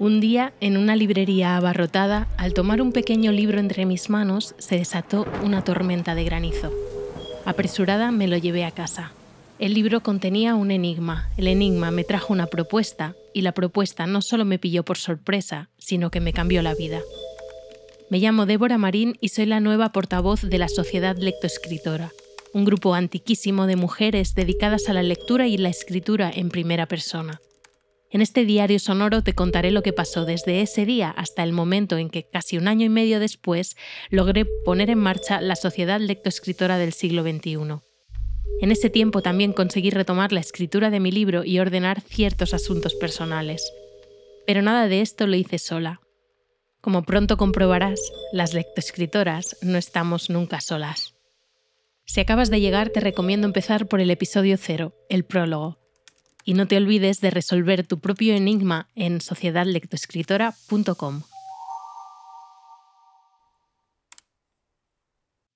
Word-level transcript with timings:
Un 0.00 0.20
día, 0.20 0.52
en 0.60 0.76
una 0.76 0.94
librería 0.94 1.56
abarrotada, 1.56 2.28
al 2.36 2.54
tomar 2.54 2.80
un 2.80 2.92
pequeño 2.92 3.32
libro 3.32 3.58
entre 3.58 3.84
mis 3.84 4.10
manos, 4.10 4.54
se 4.58 4.76
desató 4.76 5.26
una 5.42 5.64
tormenta 5.64 6.14
de 6.14 6.22
granizo. 6.22 6.72
Apresurada 7.44 8.12
me 8.12 8.28
lo 8.28 8.36
llevé 8.36 8.64
a 8.64 8.70
casa. 8.70 9.10
El 9.58 9.74
libro 9.74 10.00
contenía 10.00 10.54
un 10.54 10.70
enigma. 10.70 11.30
El 11.36 11.48
enigma 11.48 11.90
me 11.90 12.04
trajo 12.04 12.32
una 12.32 12.46
propuesta 12.46 13.16
y 13.34 13.42
la 13.42 13.50
propuesta 13.50 14.06
no 14.06 14.22
solo 14.22 14.44
me 14.44 14.60
pilló 14.60 14.84
por 14.84 14.98
sorpresa, 14.98 15.68
sino 15.78 16.12
que 16.12 16.20
me 16.20 16.32
cambió 16.32 16.62
la 16.62 16.76
vida. 16.76 17.00
Me 18.08 18.20
llamo 18.20 18.46
Débora 18.46 18.78
Marín 18.78 19.18
y 19.20 19.30
soy 19.30 19.46
la 19.46 19.58
nueva 19.58 19.90
portavoz 19.90 20.42
de 20.42 20.58
la 20.58 20.68
Sociedad 20.68 21.16
Lectoescritora, 21.16 22.12
un 22.52 22.64
grupo 22.64 22.94
antiquísimo 22.94 23.66
de 23.66 23.74
mujeres 23.74 24.36
dedicadas 24.36 24.88
a 24.88 24.92
la 24.92 25.02
lectura 25.02 25.48
y 25.48 25.58
la 25.58 25.70
escritura 25.70 26.30
en 26.32 26.50
primera 26.50 26.86
persona. 26.86 27.40
En 28.10 28.22
este 28.22 28.46
diario 28.46 28.78
sonoro 28.78 29.22
te 29.22 29.34
contaré 29.34 29.70
lo 29.70 29.82
que 29.82 29.92
pasó 29.92 30.24
desde 30.24 30.62
ese 30.62 30.86
día 30.86 31.10
hasta 31.10 31.42
el 31.42 31.52
momento 31.52 31.98
en 31.98 32.08
que, 32.08 32.26
casi 32.26 32.56
un 32.56 32.66
año 32.66 32.86
y 32.86 32.88
medio 32.88 33.20
después, 33.20 33.76
logré 34.08 34.46
poner 34.64 34.88
en 34.88 34.98
marcha 34.98 35.42
la 35.42 35.56
Sociedad 35.56 36.00
Lectoescritora 36.00 36.78
del 36.78 36.94
siglo 36.94 37.22
XXI. 37.22 37.80
En 38.60 38.72
ese 38.72 38.88
tiempo 38.88 39.20
también 39.20 39.52
conseguí 39.52 39.90
retomar 39.90 40.32
la 40.32 40.40
escritura 40.40 40.88
de 40.88 41.00
mi 41.00 41.12
libro 41.12 41.44
y 41.44 41.58
ordenar 41.58 42.00
ciertos 42.00 42.54
asuntos 42.54 42.94
personales. 42.94 43.70
Pero 44.46 44.62
nada 44.62 44.88
de 44.88 45.02
esto 45.02 45.26
lo 45.26 45.36
hice 45.36 45.58
sola. 45.58 46.00
Como 46.80 47.02
pronto 47.02 47.36
comprobarás, 47.36 48.00
las 48.32 48.54
lectoescritoras 48.54 49.58
no 49.60 49.76
estamos 49.76 50.30
nunca 50.30 50.62
solas. 50.62 51.14
Si 52.06 52.20
acabas 52.20 52.48
de 52.48 52.60
llegar, 52.60 52.88
te 52.88 53.00
recomiendo 53.00 53.46
empezar 53.46 53.86
por 53.86 54.00
el 54.00 54.10
episodio 54.10 54.56
cero, 54.56 54.94
el 55.10 55.26
prólogo, 55.26 55.78
y 56.48 56.54
no 56.54 56.66
te 56.66 56.78
olvides 56.78 57.20
de 57.20 57.28
resolver 57.28 57.86
tu 57.86 57.98
propio 57.98 58.34
enigma 58.34 58.88
en 58.94 59.20
sociedadlectoescritora.com. 59.20 61.20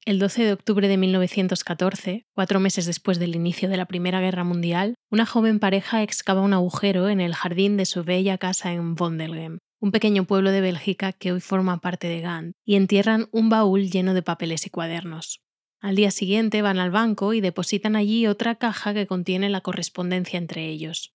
El 0.05 0.19
12 0.19 0.45
de 0.45 0.53
octubre 0.53 0.89
de 0.89 0.98
1914, 0.98 2.27
cuatro 2.35 2.61
meses 2.61 2.85
después 2.85 3.19
del 3.19 3.35
inicio 3.35 3.70
de 3.70 3.79
la 3.79 3.87
Primera 3.87 4.20
Guerra 4.20 4.45
Mundial, 4.45 4.97
una 5.11 5.25
joven 5.25 5.61
pareja 5.61 6.03
excava 6.03 6.43
un 6.43 6.53
agujero 6.53 7.09
en 7.09 7.23
el 7.23 7.35
jardín 7.35 7.79
de 7.79 7.87
su 7.87 8.05
bella 8.05 8.37
casa 8.37 8.75
en 8.75 8.95
Vondelgem, 8.95 9.61
un 9.81 9.93
pequeño 9.93 10.27
pueblo 10.27 10.51
de 10.51 10.61
Bélgica 10.61 11.15
que 11.15 11.33
hoy 11.33 11.41
forma 11.41 11.79
parte 11.79 12.09
de 12.09 12.20
Gand, 12.20 12.53
y 12.67 12.75
entierran 12.75 13.31
un 13.33 13.48
baúl 13.48 13.91
lleno 13.91 14.13
de 14.13 14.20
papeles 14.20 14.67
y 14.67 14.69
cuadernos. 14.69 15.41
Al 15.83 15.97
día 15.97 16.13
siguiente 16.13 16.63
van 16.63 16.79
al 16.79 16.93
banco 16.93 17.35
y 17.35 17.41
depositan 17.41 17.97
allí 17.97 18.29
otra 18.29 18.55
caja 18.55 18.95
que 18.95 19.09
contiene 19.09 19.51
la 19.51 19.63
correspondencia 19.63 20.39
entre 20.39 20.69
ellos. 20.69 21.13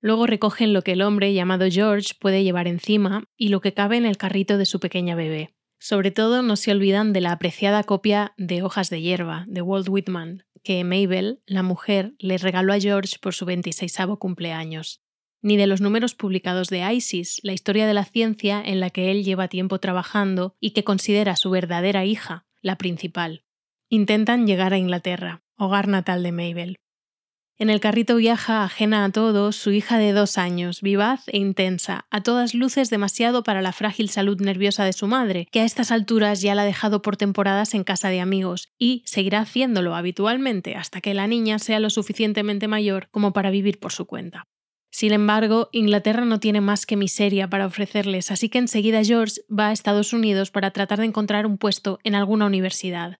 Luego 0.00 0.26
recogen 0.26 0.72
lo 0.72 0.82
que 0.82 0.92
el 0.92 1.02
hombre 1.02 1.32
llamado 1.32 1.66
George 1.70 2.14
puede 2.18 2.42
llevar 2.42 2.66
encima 2.66 3.22
y 3.36 3.50
lo 3.50 3.60
que 3.60 3.74
cabe 3.74 3.96
en 3.96 4.04
el 4.04 4.16
carrito 4.16 4.58
de 4.58 4.66
su 4.66 4.80
pequeña 4.80 5.14
bebé. 5.14 5.54
Sobre 5.78 6.10
todo 6.10 6.42
no 6.42 6.56
se 6.56 6.72
olvidan 6.72 7.12
de 7.12 7.20
la 7.20 7.30
apreciada 7.30 7.84
copia 7.84 8.34
de 8.36 8.64
Hojas 8.64 8.90
de 8.90 9.00
hierba 9.00 9.44
de 9.46 9.62
Walt 9.62 9.88
Whitman, 9.88 10.46
que 10.64 10.82
Mabel, 10.82 11.40
la 11.46 11.62
mujer, 11.62 12.14
le 12.18 12.38
regaló 12.38 12.72
a 12.72 12.80
George 12.80 13.18
por 13.20 13.34
su 13.34 13.44
26 13.44 13.96
cumpleaños, 14.18 15.00
ni 15.42 15.56
de 15.56 15.68
los 15.68 15.80
números 15.80 16.16
publicados 16.16 16.70
de 16.70 16.92
ISIS, 16.92 17.38
la 17.44 17.52
historia 17.52 17.86
de 17.86 17.94
la 17.94 18.04
ciencia 18.04 18.60
en 18.64 18.80
la 18.80 18.90
que 18.90 19.12
él 19.12 19.22
lleva 19.22 19.46
tiempo 19.46 19.78
trabajando 19.78 20.56
y 20.58 20.72
que 20.72 20.82
considera 20.82 21.36
su 21.36 21.50
verdadera 21.50 22.04
hija, 22.04 22.46
la 22.62 22.78
principal. 22.78 23.44
Intentan 23.94 24.46
llegar 24.46 24.72
a 24.72 24.78
Inglaterra, 24.78 25.42
hogar 25.58 25.86
natal 25.86 26.22
de 26.22 26.32
Mabel. 26.32 26.76
En 27.58 27.68
el 27.68 27.78
carrito 27.78 28.16
viaja, 28.16 28.64
ajena 28.64 29.04
a 29.04 29.12
todo, 29.12 29.52
su 29.52 29.70
hija 29.70 29.98
de 29.98 30.14
dos 30.14 30.38
años, 30.38 30.80
vivaz 30.80 31.24
e 31.26 31.36
intensa, 31.36 32.06
a 32.10 32.22
todas 32.22 32.54
luces 32.54 32.88
demasiado 32.88 33.42
para 33.42 33.60
la 33.60 33.74
frágil 33.74 34.08
salud 34.08 34.40
nerviosa 34.40 34.86
de 34.86 34.94
su 34.94 35.08
madre, 35.08 35.46
que 35.52 35.60
a 35.60 35.66
estas 35.66 35.90
alturas 35.90 36.40
ya 36.40 36.54
la 36.54 36.62
ha 36.62 36.64
dejado 36.64 37.02
por 37.02 37.18
temporadas 37.18 37.74
en 37.74 37.84
casa 37.84 38.08
de 38.08 38.22
amigos, 38.22 38.70
y 38.78 39.02
seguirá 39.04 39.40
haciéndolo 39.40 39.94
habitualmente 39.94 40.74
hasta 40.74 41.02
que 41.02 41.12
la 41.12 41.26
niña 41.26 41.58
sea 41.58 41.78
lo 41.78 41.90
suficientemente 41.90 42.68
mayor 42.68 43.08
como 43.10 43.34
para 43.34 43.50
vivir 43.50 43.78
por 43.78 43.92
su 43.92 44.06
cuenta. 44.06 44.44
Sin 44.90 45.12
embargo, 45.12 45.68
Inglaterra 45.70 46.24
no 46.24 46.40
tiene 46.40 46.62
más 46.62 46.86
que 46.86 46.96
miseria 46.96 47.50
para 47.50 47.66
ofrecerles, 47.66 48.30
así 48.30 48.48
que 48.48 48.56
enseguida 48.56 49.04
George 49.04 49.42
va 49.50 49.68
a 49.68 49.72
Estados 49.72 50.14
Unidos 50.14 50.50
para 50.50 50.70
tratar 50.70 51.00
de 51.00 51.04
encontrar 51.04 51.44
un 51.44 51.58
puesto 51.58 51.98
en 52.04 52.14
alguna 52.14 52.46
universidad 52.46 53.18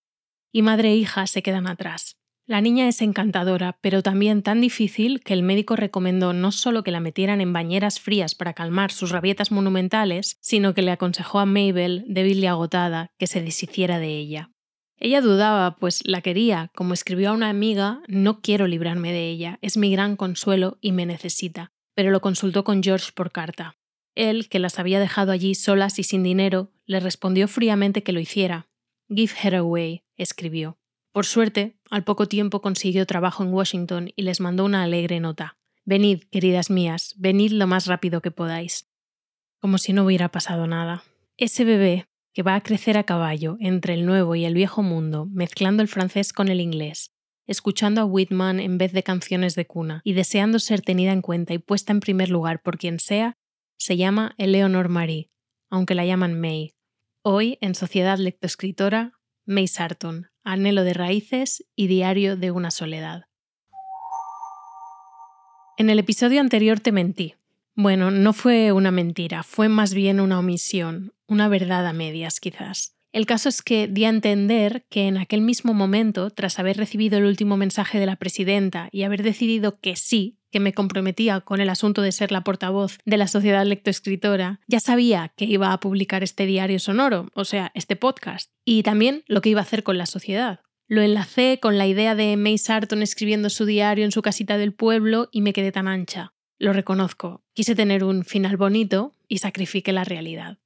y 0.53 0.63
madre 0.63 0.91
e 0.91 0.97
hija 0.97 1.27
se 1.27 1.43
quedan 1.43 1.67
atrás. 1.67 2.17
La 2.47 2.61
niña 2.61 2.89
es 2.89 3.01
encantadora, 3.01 3.79
pero 3.81 4.03
también 4.03 4.43
tan 4.43 4.61
difícil 4.61 5.21
que 5.21 5.33
el 5.33 5.43
médico 5.43 5.77
recomendó 5.77 6.33
no 6.33 6.53
solo 6.53 6.83
que 6.83 6.91
la 6.91 7.01
metieran 7.01 7.41
en 7.41 7.53
bañeras 7.53 8.01
frías 8.01 8.35
para 8.35 8.53
calmar 8.53 8.91
sus 8.91 9.11
rabietas 9.11 9.53
monumentales, 9.53 10.37
sino 10.41 10.75
que 10.75 10.83
le 10.83 10.91
aconsejó 10.91 11.39
a 11.39 11.47
Mabel, 11.47 12.05
débil 12.09 12.41
y 12.41 12.47
agotada, 12.47 13.11
que 13.19 13.29
se 13.29 13.41
deshiciera 13.43 13.99
de 14.01 14.19
ella. 14.19 14.51
Ella 14.99 15.21
dudaba, 15.21 15.77
pues 15.77 16.03
la 16.05 16.21
quería, 16.21 16.71
como 16.75 16.95
escribió 16.95 17.31
a 17.31 17.35
una 17.35 17.49
amiga, 17.49 18.03
no 18.07 18.41
quiero 18.41 18.67
librarme 18.67 19.13
de 19.13 19.31
ella, 19.31 19.59
es 19.63 19.77
mi 19.77 19.91
gran 19.91 20.17
consuelo 20.17 20.79
y 20.81 20.93
me 20.93 21.07
necesita, 21.07 21.73
pero 21.95 22.11
lo 22.11 22.21
consultó 22.21 22.65
con 22.65 22.83
George 22.83 23.13
por 23.15 23.33
carta. 23.33 23.77
Él, 24.15 24.49
que 24.49 24.59
las 24.59 24.79
había 24.79 25.01
dejado 25.01 25.33
allí 25.33 25.55
solas 25.55 25.99
y 25.99 26.03
sin 26.03 26.23
dinero, 26.23 26.71
le 26.87 27.01
respondió 27.01 27.49
fríamente 27.49 28.03
que 28.03 28.13
lo 28.13 28.21
hiciera. 28.21 28.69
Give 29.15 29.33
her 29.43 29.55
away, 29.57 30.05
escribió. 30.17 30.79
Por 31.13 31.27
suerte, 31.27 31.77
al 31.91 32.05
poco 32.05 32.27
tiempo 32.29 32.63
consiguió 32.63 33.05
trabajo 33.05 33.43
en 33.43 33.53
Washington 33.53 34.11
y 34.17 34.23
les 34.23 34.41
mandó 34.41 34.65
una 34.65 34.83
alegre 34.83 35.21
nota. 35.21 35.59
Venid, 35.85 36.23
queridas 36.31 36.71
mías, 36.71 37.15
venid 37.19 37.53
lo 37.53 37.67
más 37.67 37.87
rápido 37.87 38.23
que 38.23 38.31
podáis. 38.31 38.89
Como 39.61 39.77
si 39.77 39.93
no 39.93 40.05
hubiera 40.05 40.31
pasado 40.31 40.67
nada. 40.67 41.05
Ese 41.37 41.65
bebé, 41.65 42.07
que 42.33 42.43
va 42.43 42.55
a 42.55 42.63
crecer 42.63 42.97
a 42.97 43.05
caballo 43.05 43.59
entre 43.61 43.93
el 43.93 44.07
nuevo 44.07 44.35
y 44.35 44.47
el 44.47 44.55
viejo 44.55 44.83
mundo, 44.83 45.27
mezclando 45.27 45.83
el 45.83 45.89
francés 45.89 46.33
con 46.33 46.49
el 46.49 46.61
inglés, 46.61 47.13
escuchando 47.47 48.01
a 48.01 48.05
Whitman 48.07 48.61
en 48.61 48.79
vez 48.79 48.93
de 48.95 49.03
canciones 49.03 49.55
de 49.55 49.67
cuna 49.67 50.01
y 50.05 50.15
deseando 50.15 50.59
ser 50.59 50.81
tenida 50.81 51.13
en 51.13 51.21
cuenta 51.21 51.53
y 51.53 51.59
puesta 51.59 51.93
en 51.93 52.01
primer 52.01 52.31
lugar 52.31 52.63
por 52.63 52.79
quien 52.79 52.99
sea, 52.99 53.37
se 53.77 53.99
llama 53.99 54.35
Eleanor 54.39 54.89
Marie, 54.89 55.31
aunque 55.69 55.95
la 55.95 56.07
llaman 56.07 56.41
May. 56.41 56.75
Hoy, 57.25 57.57
en 57.61 57.77
Sociedad 57.77 58.19
Lectoescritora, 58.19 59.13
May 59.47 59.69
Sarton, 59.69 60.27
Anhelo 60.43 60.83
de 60.83 60.93
Raíces 60.93 61.65
y 61.77 61.87
Diario 61.87 62.37
de 62.37 62.51
una 62.51 62.73
Soledad. 62.73 63.27
En 65.79 65.89
el 65.89 66.01
episodio 66.01 66.41
anterior 66.41 66.81
te 66.81 66.91
mentí. 66.91 67.37
Bueno, 67.77 68.11
no 68.11 68.33
fue 68.33 68.73
una 68.73 68.91
mentira, 68.91 69.45
fue 69.45 69.69
más 69.69 69.95
bien 69.95 70.19
una 70.19 70.41
omisión, 70.41 71.15
una 71.29 71.47
verdad 71.47 71.87
a 71.87 71.93
medias 71.93 72.41
quizás. 72.41 72.97
El 73.13 73.27
caso 73.27 73.51
es 73.51 73.61
que 73.61 73.89
di 73.89 74.07
a 74.07 74.09
entender 74.09 74.87
que 74.89 75.07
en 75.07 75.19
aquel 75.19 75.43
mismo 75.43 75.75
momento, 75.75 76.31
tras 76.31 76.59
haber 76.59 76.79
recibido 76.79 77.19
el 77.19 77.27
último 77.27 77.59
mensaje 77.59 77.99
de 77.99 78.07
la 78.07 78.17
presidenta 78.17 78.89
y 78.91 79.03
haber 79.03 79.23
decidido 79.23 79.79
que 79.81 79.97
sí, 79.97 80.39
que 80.51 80.61
me 80.61 80.73
comprometía 80.73 81.41
con 81.41 81.61
el 81.61 81.69
asunto 81.69 82.01
de 82.01 82.13
ser 82.13 82.33
la 82.33 82.43
portavoz 82.43 82.99
de 83.05 83.19
la 83.19 83.27
sociedad 83.27 83.67
lectoescritora, 83.67 84.61
ya 84.67 84.81
sabía 84.81 85.33
que 85.37 85.45
iba 85.45 85.73
a 85.73 85.81
publicar 85.81 86.23
este 86.23 86.47
diario 86.47 86.79
sonoro, 86.79 87.29
o 87.35 87.45
sea, 87.45 87.71
este 87.75 87.97
podcast, 87.97 88.51
y 88.65 88.83
también 88.83 89.25
lo 89.27 89.43
que 89.43 89.51
iba 89.51 89.61
a 89.61 89.65
hacer 89.65 89.83
con 89.83 89.99
la 89.99 90.07
sociedad. 90.07 90.61
Lo 90.89 91.03
enlacé 91.03 91.59
con 91.61 91.79
la 91.79 91.87
idea 91.87 92.15
de 92.15 92.37
May 92.37 92.59
Sarton 92.59 93.03
escribiendo 93.03 93.51
su 93.51 93.67
diario 93.67 94.05
en 94.05 94.13
su 94.13 94.23
casita 94.23 94.57
del 94.57 94.75
pueblo 94.75 95.29
y 95.33 95.43
me 95.43 95.53
quedé 95.53 95.73
tan 95.73 95.89
ancha. 95.89 96.35
Lo 96.59 96.73
reconozco, 96.73 97.43
quise 97.55 97.75
tener 97.75 98.05
un 98.05 98.25
final 98.25 98.57
bonito 98.57 99.17
y 99.29 99.39
sacrifiqué 99.39 99.93
la 99.93 100.05
realidad. 100.05 100.59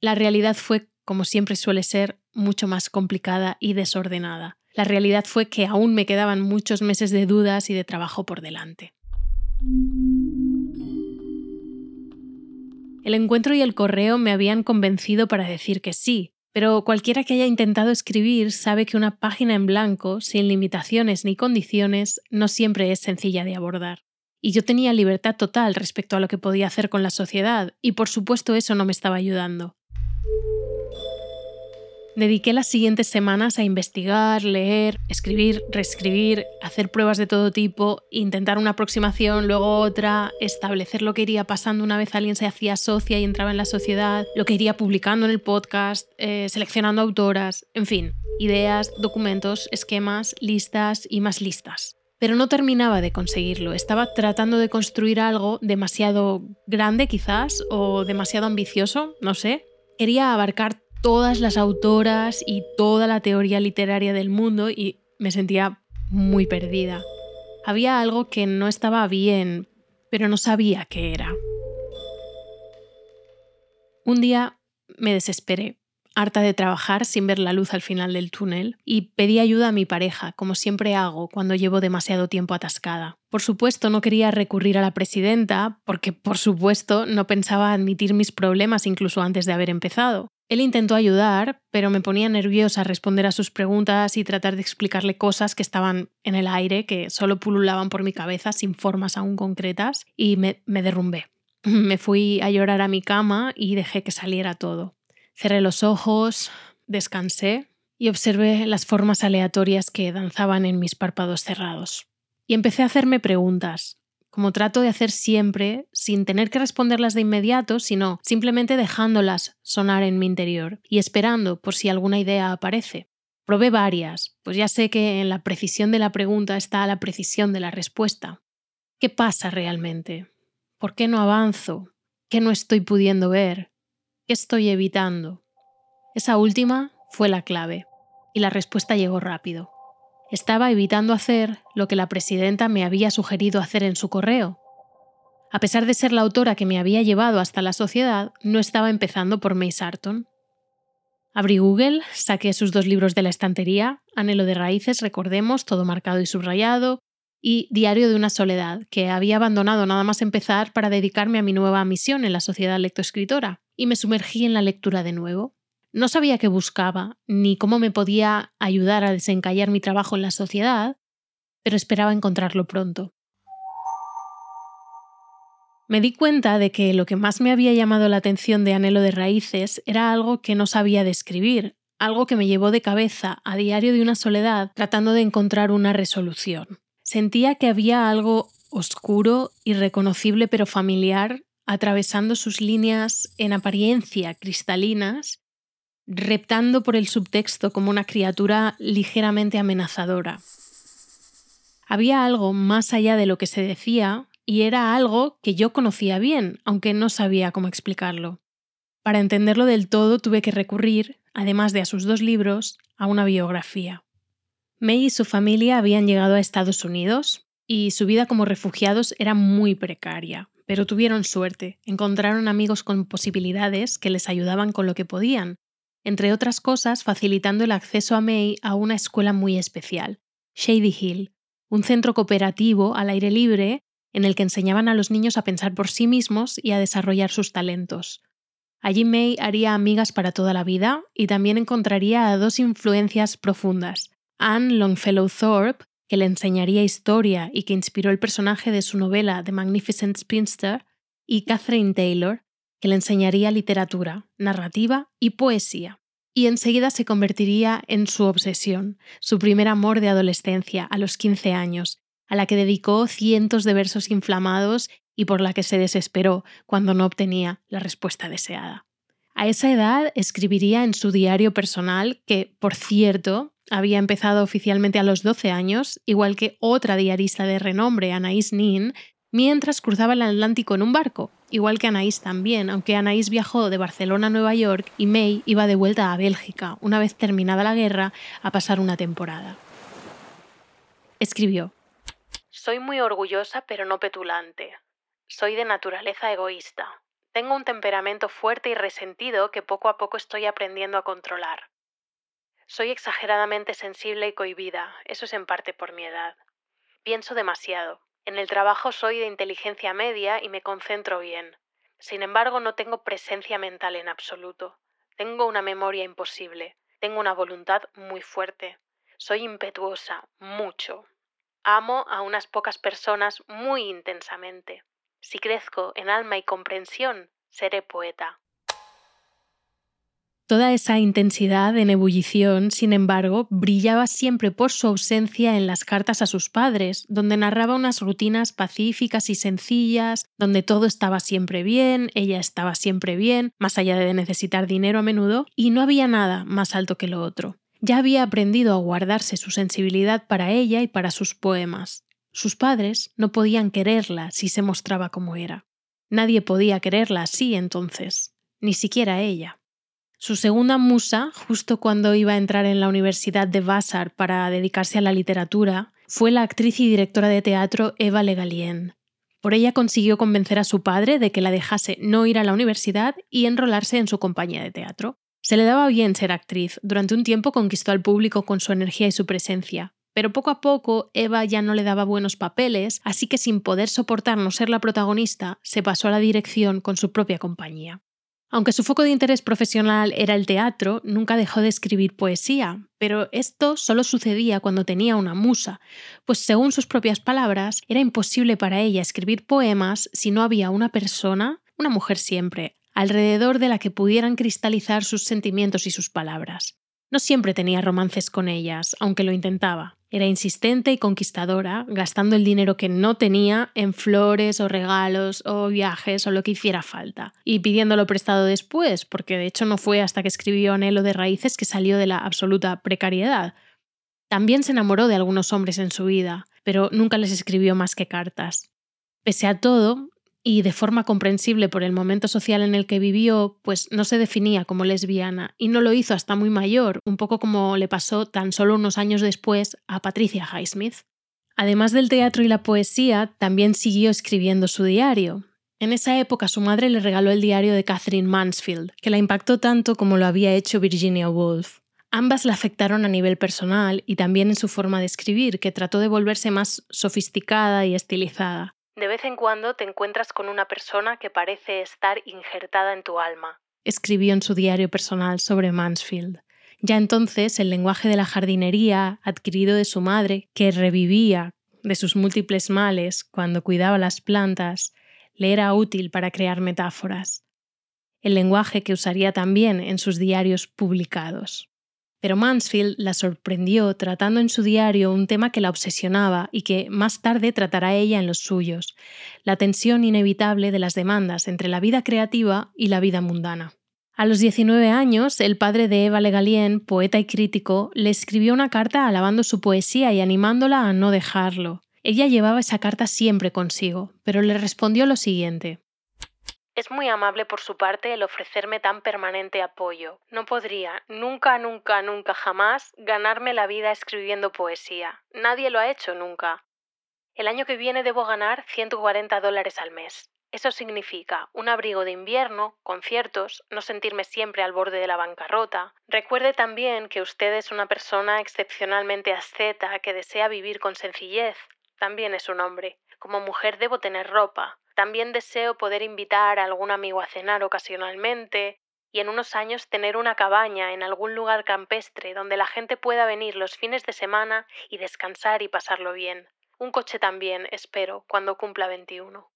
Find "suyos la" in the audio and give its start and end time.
488.38-489.56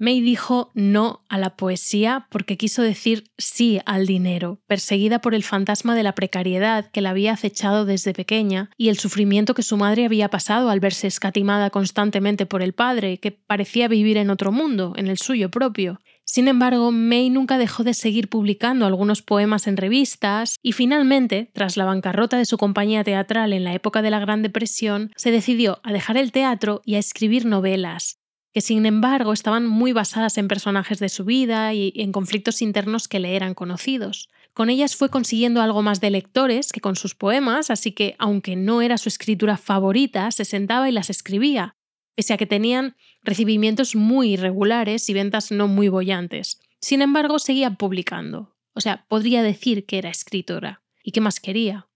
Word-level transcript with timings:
May 0.00 0.20
dijo 0.20 0.70
no 0.74 1.24
a 1.28 1.38
la 1.38 1.56
poesía 1.56 2.28
porque 2.30 2.56
quiso 2.56 2.82
decir 2.82 3.24
sí 3.36 3.80
al 3.84 4.06
dinero, 4.06 4.60
perseguida 4.68 5.20
por 5.20 5.34
el 5.34 5.42
fantasma 5.42 5.96
de 5.96 6.04
la 6.04 6.14
precariedad 6.14 6.88
que 6.92 7.00
la 7.00 7.10
había 7.10 7.32
acechado 7.32 7.84
desde 7.84 8.14
pequeña 8.14 8.70
y 8.76 8.90
el 8.90 8.98
sufrimiento 8.98 9.54
que 9.54 9.64
su 9.64 9.76
madre 9.76 10.04
había 10.04 10.30
pasado 10.30 10.70
al 10.70 10.78
verse 10.78 11.08
escatimada 11.08 11.70
constantemente 11.70 12.46
por 12.46 12.62
el 12.62 12.74
padre, 12.74 13.18
que 13.18 13.32
parecía 13.32 13.88
vivir 13.88 14.18
en 14.18 14.30
otro 14.30 14.52
mundo, 14.52 14.92
en 14.94 15.08
el 15.08 15.18
suyo 15.18 15.50
propio. 15.50 16.00
Sin 16.24 16.46
embargo, 16.46 16.92
May 16.92 17.28
nunca 17.30 17.58
dejó 17.58 17.82
de 17.82 17.94
seguir 17.94 18.28
publicando 18.28 18.86
algunos 18.86 19.22
poemas 19.22 19.66
en 19.66 19.76
revistas 19.76 20.58
y 20.62 20.72
finalmente, 20.72 21.50
tras 21.54 21.76
la 21.76 21.86
bancarrota 21.86 22.36
de 22.36 22.44
su 22.44 22.56
compañía 22.56 23.02
teatral 23.02 23.52
en 23.52 23.64
la 23.64 23.74
época 23.74 24.00
de 24.00 24.10
la 24.10 24.20
Gran 24.20 24.42
Depresión, 24.42 25.10
se 25.16 25.32
decidió 25.32 25.80
a 25.82 25.92
dejar 25.92 26.16
el 26.18 26.30
teatro 26.30 26.82
y 26.84 26.94
a 26.94 26.98
escribir 27.00 27.46
novelas, 27.46 28.20
que 28.52 28.60
sin 28.60 28.86
embargo 28.86 29.32
estaban 29.32 29.66
muy 29.66 29.92
basadas 29.92 30.38
en 30.38 30.48
personajes 30.48 30.98
de 30.98 31.08
su 31.08 31.24
vida 31.24 31.74
y 31.74 31.92
en 31.96 32.12
conflictos 32.12 32.62
internos 32.62 33.08
que 33.08 33.20
le 33.20 33.36
eran 33.36 33.54
conocidos. 33.54 34.28
Con 34.54 34.70
ellas 34.70 34.96
fue 34.96 35.08
consiguiendo 35.08 35.60
algo 35.62 35.82
más 35.82 36.00
de 36.00 36.10
lectores 36.10 36.72
que 36.72 36.80
con 36.80 36.96
sus 36.96 37.14
poemas, 37.14 37.70
así 37.70 37.92
que, 37.92 38.16
aunque 38.18 38.56
no 38.56 38.82
era 38.82 38.98
su 38.98 39.08
escritura 39.08 39.56
favorita, 39.56 40.30
se 40.32 40.44
sentaba 40.44 40.88
y 40.88 40.92
las 40.92 41.10
escribía, 41.10 41.76
pese 42.16 42.32
a 42.32 42.36
que 42.36 42.46
tenían 42.46 42.96
recibimientos 43.22 43.94
muy 43.94 44.32
irregulares 44.32 45.08
y 45.08 45.14
ventas 45.14 45.52
no 45.52 45.68
muy 45.68 45.88
bollantes. 45.88 46.60
Sin 46.80 47.02
embargo, 47.02 47.38
seguía 47.38 47.70
publicando. 47.74 48.56
O 48.74 48.80
sea, 48.80 49.04
podría 49.08 49.42
decir 49.42 49.86
que 49.86 49.98
era 49.98 50.10
escritora. 50.10 50.82
¿Y 51.04 51.12
qué 51.12 51.20
más 51.20 51.38
quería? 51.38 51.88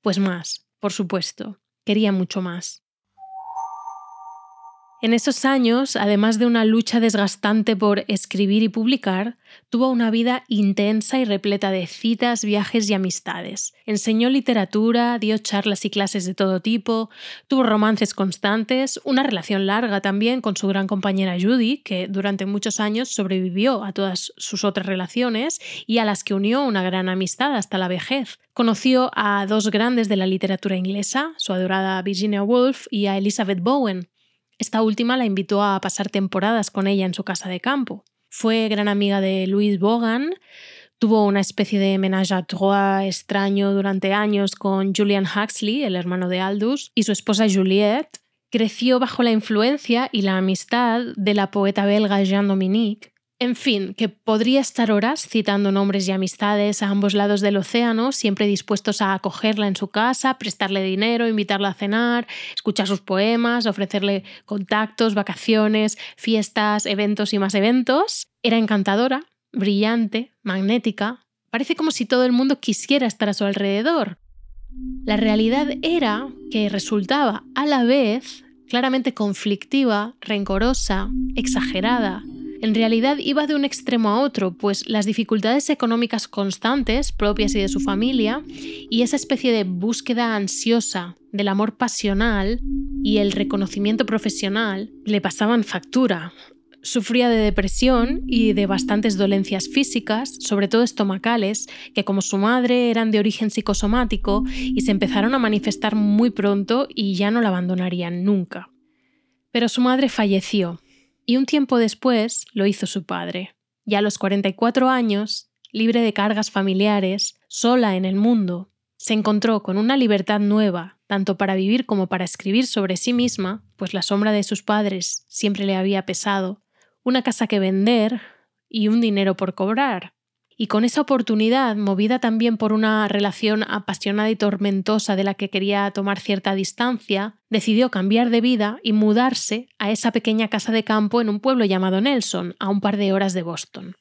Pues 0.00 0.18
más, 0.18 0.66
por 0.80 0.92
supuesto. 0.92 1.60
Quería 1.84 2.12
mucho 2.12 2.40
más. 2.40 2.85
En 5.02 5.12
esos 5.12 5.44
años, 5.44 5.94
además 5.94 6.38
de 6.38 6.46
una 6.46 6.64
lucha 6.64 7.00
desgastante 7.00 7.76
por 7.76 8.06
escribir 8.08 8.62
y 8.62 8.70
publicar, 8.70 9.36
tuvo 9.68 9.90
una 9.90 10.10
vida 10.10 10.44
intensa 10.48 11.18
y 11.18 11.26
repleta 11.26 11.70
de 11.70 11.86
citas, 11.86 12.42
viajes 12.42 12.88
y 12.88 12.94
amistades. 12.94 13.74
Enseñó 13.84 14.30
literatura, 14.30 15.18
dio 15.18 15.36
charlas 15.36 15.84
y 15.84 15.90
clases 15.90 16.24
de 16.24 16.34
todo 16.34 16.60
tipo, 16.60 17.10
tuvo 17.46 17.62
romances 17.62 18.14
constantes, 18.14 18.98
una 19.04 19.22
relación 19.22 19.66
larga 19.66 20.00
también 20.00 20.40
con 20.40 20.56
su 20.56 20.66
gran 20.66 20.86
compañera 20.86 21.36
Judy, 21.38 21.82
que 21.84 22.08
durante 22.08 22.46
muchos 22.46 22.80
años 22.80 23.10
sobrevivió 23.10 23.84
a 23.84 23.92
todas 23.92 24.32
sus 24.38 24.64
otras 24.64 24.86
relaciones 24.86 25.60
y 25.86 25.98
a 25.98 26.06
las 26.06 26.24
que 26.24 26.32
unió 26.32 26.64
una 26.64 26.82
gran 26.82 27.10
amistad 27.10 27.54
hasta 27.54 27.76
la 27.76 27.88
vejez. 27.88 28.38
Conoció 28.54 29.10
a 29.14 29.44
dos 29.44 29.70
grandes 29.70 30.08
de 30.08 30.16
la 30.16 30.26
literatura 30.26 30.74
inglesa, 30.74 31.34
su 31.36 31.52
adorada 31.52 32.00
Virginia 32.00 32.42
Woolf 32.42 32.86
y 32.90 33.06
a 33.06 33.18
Elizabeth 33.18 33.60
Bowen. 33.60 34.08
Esta 34.58 34.82
última 34.82 35.16
la 35.16 35.24
invitó 35.24 35.62
a 35.62 35.80
pasar 35.80 36.08
temporadas 36.08 36.70
con 36.70 36.86
ella 36.86 37.06
en 37.06 37.14
su 37.14 37.24
casa 37.24 37.48
de 37.48 37.60
campo. 37.60 38.04
Fue 38.30 38.68
gran 38.68 38.88
amiga 38.88 39.20
de 39.20 39.46
Louise 39.46 39.78
Bogan, 39.78 40.34
tuvo 40.98 41.24
una 41.24 41.40
especie 41.40 41.78
de 41.78 41.98
ménage 41.98 42.32
à 42.32 42.42
trois 42.42 43.06
extraño 43.06 43.72
durante 43.72 44.12
años 44.12 44.54
con 44.54 44.94
Julian 44.94 45.26
Huxley, 45.26 45.84
el 45.84 45.96
hermano 45.96 46.28
de 46.28 46.40
Aldous, 46.40 46.90
y 46.94 47.02
su 47.02 47.12
esposa 47.12 47.46
Juliette, 47.48 48.20
Creció 48.50 49.00
bajo 49.00 49.22
la 49.22 49.32
influencia 49.32 50.08
y 50.12 50.22
la 50.22 50.38
amistad 50.38 51.02
de 51.16 51.34
la 51.34 51.50
poeta 51.50 51.84
belga 51.84 52.22
Jean 52.22 52.46
Dominique. 52.46 53.12
En 53.38 53.54
fin, 53.54 53.92
que 53.92 54.08
podría 54.08 54.60
estar 54.60 54.90
horas 54.90 55.28
citando 55.28 55.70
nombres 55.70 56.08
y 56.08 56.12
amistades 56.12 56.82
a 56.82 56.88
ambos 56.88 57.12
lados 57.12 57.42
del 57.42 57.58
océano, 57.58 58.12
siempre 58.12 58.46
dispuestos 58.46 59.02
a 59.02 59.12
acogerla 59.12 59.68
en 59.68 59.76
su 59.76 59.88
casa, 59.88 60.38
prestarle 60.38 60.82
dinero, 60.82 61.28
invitarla 61.28 61.68
a 61.68 61.74
cenar, 61.74 62.26
escuchar 62.54 62.86
sus 62.86 63.02
poemas, 63.02 63.66
ofrecerle 63.66 64.24
contactos, 64.46 65.14
vacaciones, 65.14 65.98
fiestas, 66.16 66.86
eventos 66.86 67.34
y 67.34 67.38
más 67.38 67.54
eventos. 67.54 68.28
Era 68.42 68.56
encantadora, 68.56 69.22
brillante, 69.52 70.32
magnética. 70.42 71.22
Parece 71.50 71.76
como 71.76 71.90
si 71.90 72.06
todo 72.06 72.24
el 72.24 72.32
mundo 72.32 72.58
quisiera 72.58 73.06
estar 73.06 73.28
a 73.28 73.34
su 73.34 73.44
alrededor. 73.44 74.18
La 75.04 75.18
realidad 75.18 75.68
era 75.82 76.26
que 76.50 76.70
resultaba 76.70 77.44
a 77.54 77.66
la 77.66 77.84
vez 77.84 78.44
claramente 78.66 79.12
conflictiva, 79.12 80.14
rencorosa, 80.22 81.10
exagerada. 81.34 82.22
En 82.60 82.74
realidad 82.74 83.18
iba 83.18 83.46
de 83.46 83.54
un 83.54 83.64
extremo 83.64 84.08
a 84.08 84.20
otro, 84.20 84.56
pues 84.56 84.88
las 84.88 85.06
dificultades 85.06 85.68
económicas 85.70 86.28
constantes, 86.28 87.12
propias 87.12 87.54
y 87.54 87.60
de 87.60 87.68
su 87.68 87.80
familia, 87.80 88.42
y 88.46 89.02
esa 89.02 89.16
especie 89.16 89.52
de 89.52 89.64
búsqueda 89.64 90.34
ansiosa 90.34 91.16
del 91.32 91.48
amor 91.48 91.76
pasional 91.76 92.60
y 93.02 93.18
el 93.18 93.32
reconocimiento 93.32 94.06
profesional 94.06 94.90
le 95.04 95.20
pasaban 95.20 95.64
factura. 95.64 96.32
Sufría 96.82 97.28
de 97.28 97.36
depresión 97.36 98.22
y 98.26 98.52
de 98.52 98.66
bastantes 98.66 99.16
dolencias 99.16 99.68
físicas, 99.68 100.36
sobre 100.38 100.68
todo 100.68 100.84
estomacales, 100.84 101.66
que 101.94 102.04
como 102.04 102.22
su 102.22 102.38
madre 102.38 102.90
eran 102.90 103.10
de 103.10 103.18
origen 103.18 103.50
psicosomático 103.50 104.44
y 104.56 104.80
se 104.82 104.92
empezaron 104.92 105.34
a 105.34 105.38
manifestar 105.38 105.96
muy 105.96 106.30
pronto 106.30 106.86
y 106.94 107.16
ya 107.16 107.32
no 107.32 107.40
la 107.40 107.48
abandonarían 107.48 108.24
nunca. 108.24 108.70
Pero 109.50 109.68
su 109.68 109.80
madre 109.80 110.08
falleció 110.08 110.80
y 111.26 111.36
un 111.36 111.44
tiempo 111.44 111.78
después 111.78 112.46
lo 112.52 112.66
hizo 112.66 112.86
su 112.86 113.04
padre. 113.04 113.56
Ya 113.84 113.98
a 113.98 114.02
los 114.02 114.16
44 114.16 114.88
años, 114.88 115.50
libre 115.72 116.00
de 116.00 116.12
cargas 116.12 116.50
familiares, 116.50 117.38
sola 117.48 117.96
en 117.96 118.04
el 118.04 118.16
mundo, 118.16 118.70
se 118.96 119.12
encontró 119.12 119.62
con 119.62 119.76
una 119.76 119.96
libertad 119.96 120.40
nueva, 120.40 120.98
tanto 121.06 121.36
para 121.36 121.54
vivir 121.54 121.84
como 121.84 122.06
para 122.06 122.24
escribir 122.24 122.66
sobre 122.66 122.96
sí 122.96 123.12
misma, 123.12 123.64
pues 123.76 123.92
la 123.92 124.02
sombra 124.02 124.32
de 124.32 124.42
sus 124.42 124.62
padres 124.62 125.24
siempre 125.28 125.66
le 125.66 125.76
había 125.76 126.06
pesado, 126.06 126.62
una 127.02 127.22
casa 127.22 127.46
que 127.46 127.60
vender 127.60 128.20
y 128.68 128.88
un 128.88 129.00
dinero 129.00 129.36
por 129.36 129.54
cobrar. 129.54 130.15
Y 130.56 130.68
con 130.68 130.84
esa 130.84 131.02
oportunidad, 131.02 131.76
movida 131.76 132.18
también 132.18 132.56
por 132.56 132.72
una 132.72 133.06
relación 133.08 133.62
apasionada 133.62 134.30
y 134.30 134.36
tormentosa 134.36 135.14
de 135.14 135.24
la 135.24 135.34
que 135.34 135.50
quería 135.50 135.90
tomar 135.90 136.18
cierta 136.18 136.54
distancia, 136.54 137.34
decidió 137.50 137.90
cambiar 137.90 138.30
de 138.30 138.40
vida 138.40 138.78
y 138.82 138.92
mudarse 138.92 139.68
a 139.78 139.90
esa 139.90 140.12
pequeña 140.12 140.48
casa 140.48 140.72
de 140.72 140.84
campo 140.84 141.20
en 141.20 141.28
un 141.28 141.40
pueblo 141.40 141.64
llamado 141.64 142.00
Nelson, 142.00 142.54
a 142.58 142.68
un 142.70 142.80
par 142.80 142.96
de 142.96 143.12
horas 143.12 143.34
de 143.34 143.42
Boston. 143.42 143.96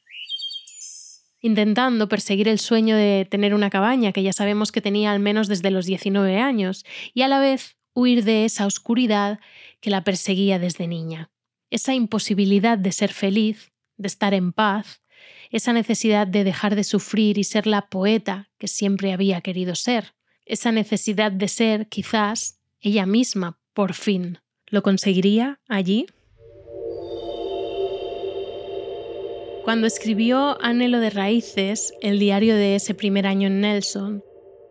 Intentando 1.41 2.07
perseguir 2.07 2.47
el 2.47 2.59
sueño 2.59 2.95
de 2.95 3.27
tener 3.29 3.53
una 3.53 3.69
cabaña 3.69 4.13
que 4.13 4.23
ya 4.23 4.33
sabemos 4.33 4.71
que 4.71 4.81
tenía 4.81 5.11
al 5.11 5.19
menos 5.19 5.47
desde 5.47 5.71
los 5.71 5.85
19 5.85 6.39
años, 6.39 6.85
y 7.13 7.23
a 7.23 7.27
la 7.27 7.39
vez 7.39 7.75
huir 7.93 8.23
de 8.23 8.45
esa 8.45 8.65
oscuridad 8.65 9.39
que 9.81 9.89
la 9.89 10.03
perseguía 10.03 10.57
desde 10.57 10.87
niña 10.87 11.29
esa 11.75 11.93
imposibilidad 11.93 12.77
de 12.77 12.91
ser 12.91 13.11
feliz, 13.11 13.73
de 13.97 14.07
estar 14.07 14.33
en 14.33 14.53
paz, 14.53 15.01
esa 15.51 15.73
necesidad 15.73 16.27
de 16.27 16.43
dejar 16.43 16.75
de 16.75 16.83
sufrir 16.83 17.37
y 17.37 17.43
ser 17.43 17.67
la 17.67 17.89
poeta 17.89 18.49
que 18.57 18.67
siempre 18.67 19.13
había 19.13 19.41
querido 19.41 19.75
ser, 19.75 20.13
esa 20.45 20.71
necesidad 20.71 21.31
de 21.31 21.47
ser, 21.47 21.87
quizás, 21.87 22.59
ella 22.79 23.05
misma, 23.05 23.57
por 23.73 23.93
fin. 23.93 24.39
¿Lo 24.67 24.83
conseguiría 24.83 25.59
allí? 25.67 26.07
Cuando 29.63 29.87
escribió 29.87 30.61
Anhelo 30.61 30.99
de 30.99 31.09
Raíces, 31.09 31.93
el 32.01 32.19
diario 32.19 32.55
de 32.55 32.75
ese 32.75 32.93
primer 32.93 33.25
año 33.25 33.47
en 33.47 33.61
Nelson, 33.61 34.23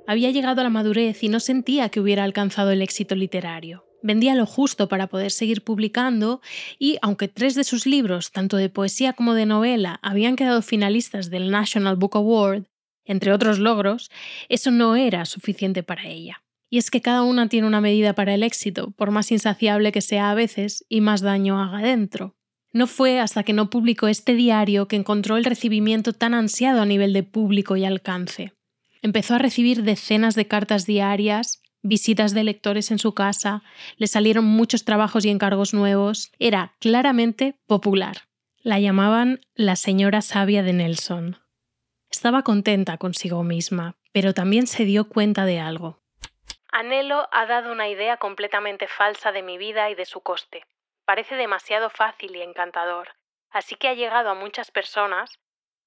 había 0.06 0.30
llegado 0.30 0.60
a 0.60 0.64
la 0.64 0.70
madurez 0.70 1.22
y 1.22 1.28
no 1.28 1.40
sentía 1.40 1.88
que 1.88 2.00
hubiera 2.00 2.24
alcanzado 2.24 2.70
el 2.70 2.82
éxito 2.82 3.14
literario 3.14 3.83
vendía 4.04 4.34
lo 4.34 4.44
justo 4.44 4.86
para 4.86 5.06
poder 5.06 5.30
seguir 5.30 5.64
publicando 5.64 6.42
y 6.78 6.98
aunque 7.00 7.26
tres 7.26 7.54
de 7.54 7.64
sus 7.64 7.86
libros, 7.86 8.30
tanto 8.30 8.58
de 8.58 8.68
poesía 8.68 9.14
como 9.14 9.32
de 9.32 9.46
novela, 9.46 9.98
habían 10.02 10.36
quedado 10.36 10.60
finalistas 10.60 11.30
del 11.30 11.50
National 11.50 11.96
Book 11.96 12.16
Award, 12.16 12.64
entre 13.06 13.32
otros 13.32 13.58
logros, 13.58 14.10
eso 14.50 14.70
no 14.70 14.94
era 14.94 15.24
suficiente 15.24 15.82
para 15.82 16.06
ella. 16.06 16.42
Y 16.68 16.78
es 16.78 16.90
que 16.90 17.00
cada 17.00 17.22
una 17.22 17.48
tiene 17.48 17.66
una 17.66 17.80
medida 17.80 18.12
para 18.12 18.34
el 18.34 18.42
éxito, 18.42 18.90
por 18.90 19.10
más 19.10 19.32
insaciable 19.32 19.90
que 19.90 20.02
sea 20.02 20.30
a 20.30 20.34
veces 20.34 20.84
y 20.88 21.00
más 21.00 21.22
daño 21.22 21.62
haga 21.62 21.78
dentro. 21.78 22.36
No 22.72 22.86
fue 22.86 23.20
hasta 23.20 23.42
que 23.42 23.52
no 23.54 23.70
publicó 23.70 24.08
este 24.08 24.34
diario 24.34 24.86
que 24.86 24.96
encontró 24.96 25.38
el 25.38 25.44
recibimiento 25.44 26.12
tan 26.12 26.34
ansiado 26.34 26.82
a 26.82 26.86
nivel 26.86 27.14
de 27.14 27.22
público 27.22 27.76
y 27.76 27.84
alcance. 27.84 28.52
Empezó 29.00 29.34
a 29.34 29.38
recibir 29.38 29.82
decenas 29.82 30.34
de 30.34 30.46
cartas 30.46 30.84
diarias, 30.84 31.62
visitas 31.84 32.34
de 32.34 32.42
lectores 32.42 32.90
en 32.90 32.98
su 32.98 33.14
casa, 33.14 33.62
le 33.96 34.08
salieron 34.08 34.44
muchos 34.44 34.84
trabajos 34.84 35.24
y 35.24 35.30
encargos 35.30 35.74
nuevos, 35.74 36.32
era 36.38 36.74
claramente 36.80 37.56
popular. 37.66 38.22
La 38.62 38.80
llamaban 38.80 39.40
la 39.54 39.76
señora 39.76 40.22
sabia 40.22 40.62
de 40.62 40.72
Nelson. 40.72 41.38
Estaba 42.10 42.42
contenta 42.42 42.96
consigo 42.96 43.42
misma, 43.44 43.96
pero 44.12 44.32
también 44.32 44.66
se 44.66 44.84
dio 44.84 45.08
cuenta 45.08 45.44
de 45.44 45.60
algo. 45.60 46.00
Anhelo 46.72 47.28
ha 47.30 47.46
dado 47.46 47.70
una 47.70 47.88
idea 47.88 48.16
completamente 48.16 48.88
falsa 48.88 49.30
de 49.30 49.42
mi 49.42 49.58
vida 49.58 49.90
y 49.90 49.94
de 49.94 50.06
su 50.06 50.20
coste. 50.20 50.64
Parece 51.04 51.36
demasiado 51.36 51.90
fácil 51.90 52.34
y 52.34 52.40
encantador, 52.40 53.08
así 53.50 53.74
que 53.76 53.88
ha 53.88 53.94
llegado 53.94 54.30
a 54.30 54.34
muchas 54.34 54.70
personas. 54.70 55.38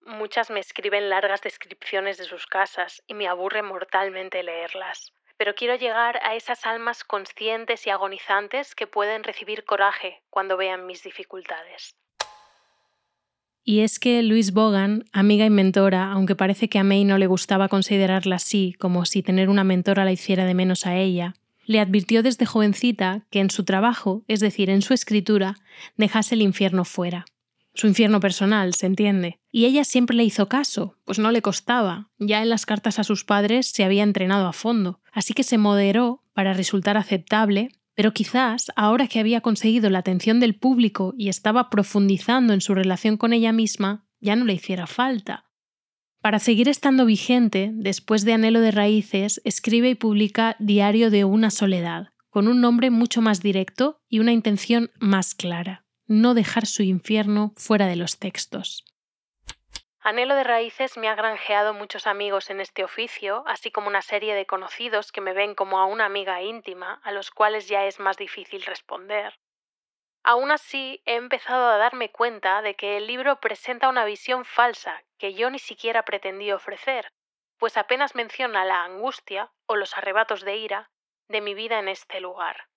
Muchas 0.01 0.51
me 0.51 0.59
escriben 0.59 1.09
largas 1.09 1.41
descripciones 1.41 2.17
de 2.17 2.25
sus 2.25 2.45
casas 2.45 3.03
y 3.07 3.15
me 3.15 3.27
aburre 3.27 3.63
mortalmente 3.63 4.43
leerlas 4.43 5.11
pero 5.37 5.55
quiero 5.55 5.75
llegar 5.75 6.19
a 6.23 6.35
esas 6.35 6.65
almas 6.65 7.03
conscientes 7.03 7.85
y 7.87 7.89
agonizantes 7.89 8.75
que 8.75 8.87
pueden 8.87 9.23
recibir 9.23 9.63
coraje 9.63 10.21
cuando 10.29 10.57
vean 10.57 10.85
mis 10.85 11.03
dificultades. 11.03 11.95
Y 13.63 13.81
es 13.81 13.99
que 13.99 14.23
Louise 14.23 14.51
Bogan, 14.51 15.03
amiga 15.11 15.45
y 15.45 15.49
mentora, 15.49 16.11
aunque 16.11 16.35
parece 16.35 16.69
que 16.69 16.79
a 16.79 16.83
May 16.83 17.03
no 17.03 17.17
le 17.17 17.27
gustaba 17.27 17.67
considerarla 17.67 18.37
así, 18.37 18.75
como 18.79 19.05
si 19.05 19.21
tener 19.21 19.49
una 19.49 19.65
mentora 19.65 20.05
la 20.05 20.13
hiciera 20.13 20.45
de 20.45 20.53
menos 20.53 20.85
a 20.85 20.95
ella, 20.95 21.33
le 21.65 21.81
advirtió 21.81 22.23
desde 22.23 22.45
jovencita 22.45 23.25
que 23.29 23.41
en 23.41 23.49
su 23.49 23.65
trabajo, 23.65 24.23
es 24.29 24.39
decir, 24.39 24.69
en 24.69 24.81
su 24.81 24.93
escritura, 24.93 25.55
dejase 25.97 26.35
el 26.35 26.43
infierno 26.43 26.85
fuera 26.85 27.25
su 27.77 27.85
infierno 27.85 28.19
personal, 28.19 28.73
se 28.73 28.87
entiende. 28.87 29.39
Y 29.51 29.65
ella 29.65 29.83
siempre 29.83 30.17
le 30.17 30.23
hizo 30.23 30.49
caso, 30.49 30.97
pues 31.05 31.19
no 31.19 31.31
le 31.31 31.43
costaba. 31.43 32.09
Ya 32.17 32.41
en 32.41 32.49
las 32.49 32.65
cartas 32.65 32.97
a 32.97 33.03
sus 33.03 33.23
padres 33.23 33.67
se 33.67 33.83
había 33.83 34.01
entrenado 34.01 34.47
a 34.47 34.53
fondo, 34.53 34.99
así 35.13 35.35
que 35.35 35.43
se 35.43 35.59
moderó 35.59 36.23
para 36.33 36.53
resultar 36.53 36.97
aceptable, 36.97 37.69
pero 37.93 38.13
quizás 38.13 38.71
ahora 38.75 39.07
que 39.07 39.19
había 39.19 39.41
conseguido 39.41 39.91
la 39.91 39.99
atención 39.99 40.39
del 40.39 40.55
público 40.55 41.13
y 41.17 41.29
estaba 41.29 41.69
profundizando 41.69 42.53
en 42.53 42.61
su 42.61 42.73
relación 42.73 43.15
con 43.15 43.31
ella 43.31 43.51
misma, 43.51 44.07
ya 44.19 44.35
no 44.35 44.45
le 44.45 44.53
hiciera 44.53 44.87
falta. 44.87 45.45
Para 46.19 46.39
seguir 46.39 46.69
estando 46.69 47.05
vigente, 47.05 47.69
después 47.75 48.25
de 48.25 48.33
Anhelo 48.33 48.59
de 48.59 48.71
Raíces, 48.71 49.39
escribe 49.45 49.89
y 49.89 49.95
publica 49.95 50.55
Diario 50.57 51.11
de 51.11 51.25
una 51.25 51.51
Soledad, 51.51 52.07
con 52.31 52.47
un 52.47 52.59
nombre 52.59 52.89
mucho 52.89 53.21
más 53.21 53.41
directo 53.41 54.01
y 54.09 54.17
una 54.17 54.33
intención 54.33 54.89
más 54.99 55.35
clara 55.35 55.86
no 56.07 56.33
dejar 56.33 56.65
su 56.65 56.83
infierno 56.83 57.53
fuera 57.55 57.87
de 57.87 57.95
los 57.95 58.19
textos. 58.19 58.83
Anhelo 59.99 60.35
de 60.35 60.45
Raíces 60.45 60.97
me 60.97 61.09
ha 61.09 61.15
granjeado 61.15 61.73
muchos 61.73 62.07
amigos 62.07 62.49
en 62.49 62.61
este 62.61 62.85
oficio, 62.85 63.43
así 63.45 63.71
como 63.71 63.87
una 63.87 64.01
serie 64.01 64.35
de 64.35 64.45
conocidos 64.45 65.11
que 65.11 65.19
me 65.19 65.33
ven 65.33 65.53
como 65.53 65.79
a 65.79 65.85
una 65.85 66.05
amiga 66.05 66.41
íntima, 66.41 67.01
a 67.03 67.11
los 67.11 67.29
cuales 67.29 67.67
ya 67.67 67.85
es 67.85 67.99
más 67.99 68.15
difícil 68.15 68.63
responder. 68.63 69.37
Aún 70.23 70.51
así, 70.51 71.01
he 71.05 71.15
empezado 71.15 71.67
a 71.67 71.77
darme 71.77 72.11
cuenta 72.11 72.61
de 72.61 72.75
que 72.75 72.97
el 72.97 73.07
libro 73.07 73.39
presenta 73.41 73.89
una 73.89 74.05
visión 74.05 74.45
falsa 74.45 75.03
que 75.17 75.33
yo 75.33 75.49
ni 75.49 75.59
siquiera 75.59 76.03
pretendí 76.03 76.51
ofrecer, 76.51 77.11
pues 77.57 77.75
apenas 77.75 78.15
menciona 78.15 78.65
la 78.65 78.83
angustia 78.83 79.51
o 79.65 79.75
los 79.75 79.97
arrebatos 79.97 80.41
de 80.45 80.55
ira 80.55 80.89
de 81.27 81.41
mi 81.41 81.53
vida 81.53 81.79
en 81.79 81.89
este 81.89 82.21
lugar. 82.21 82.67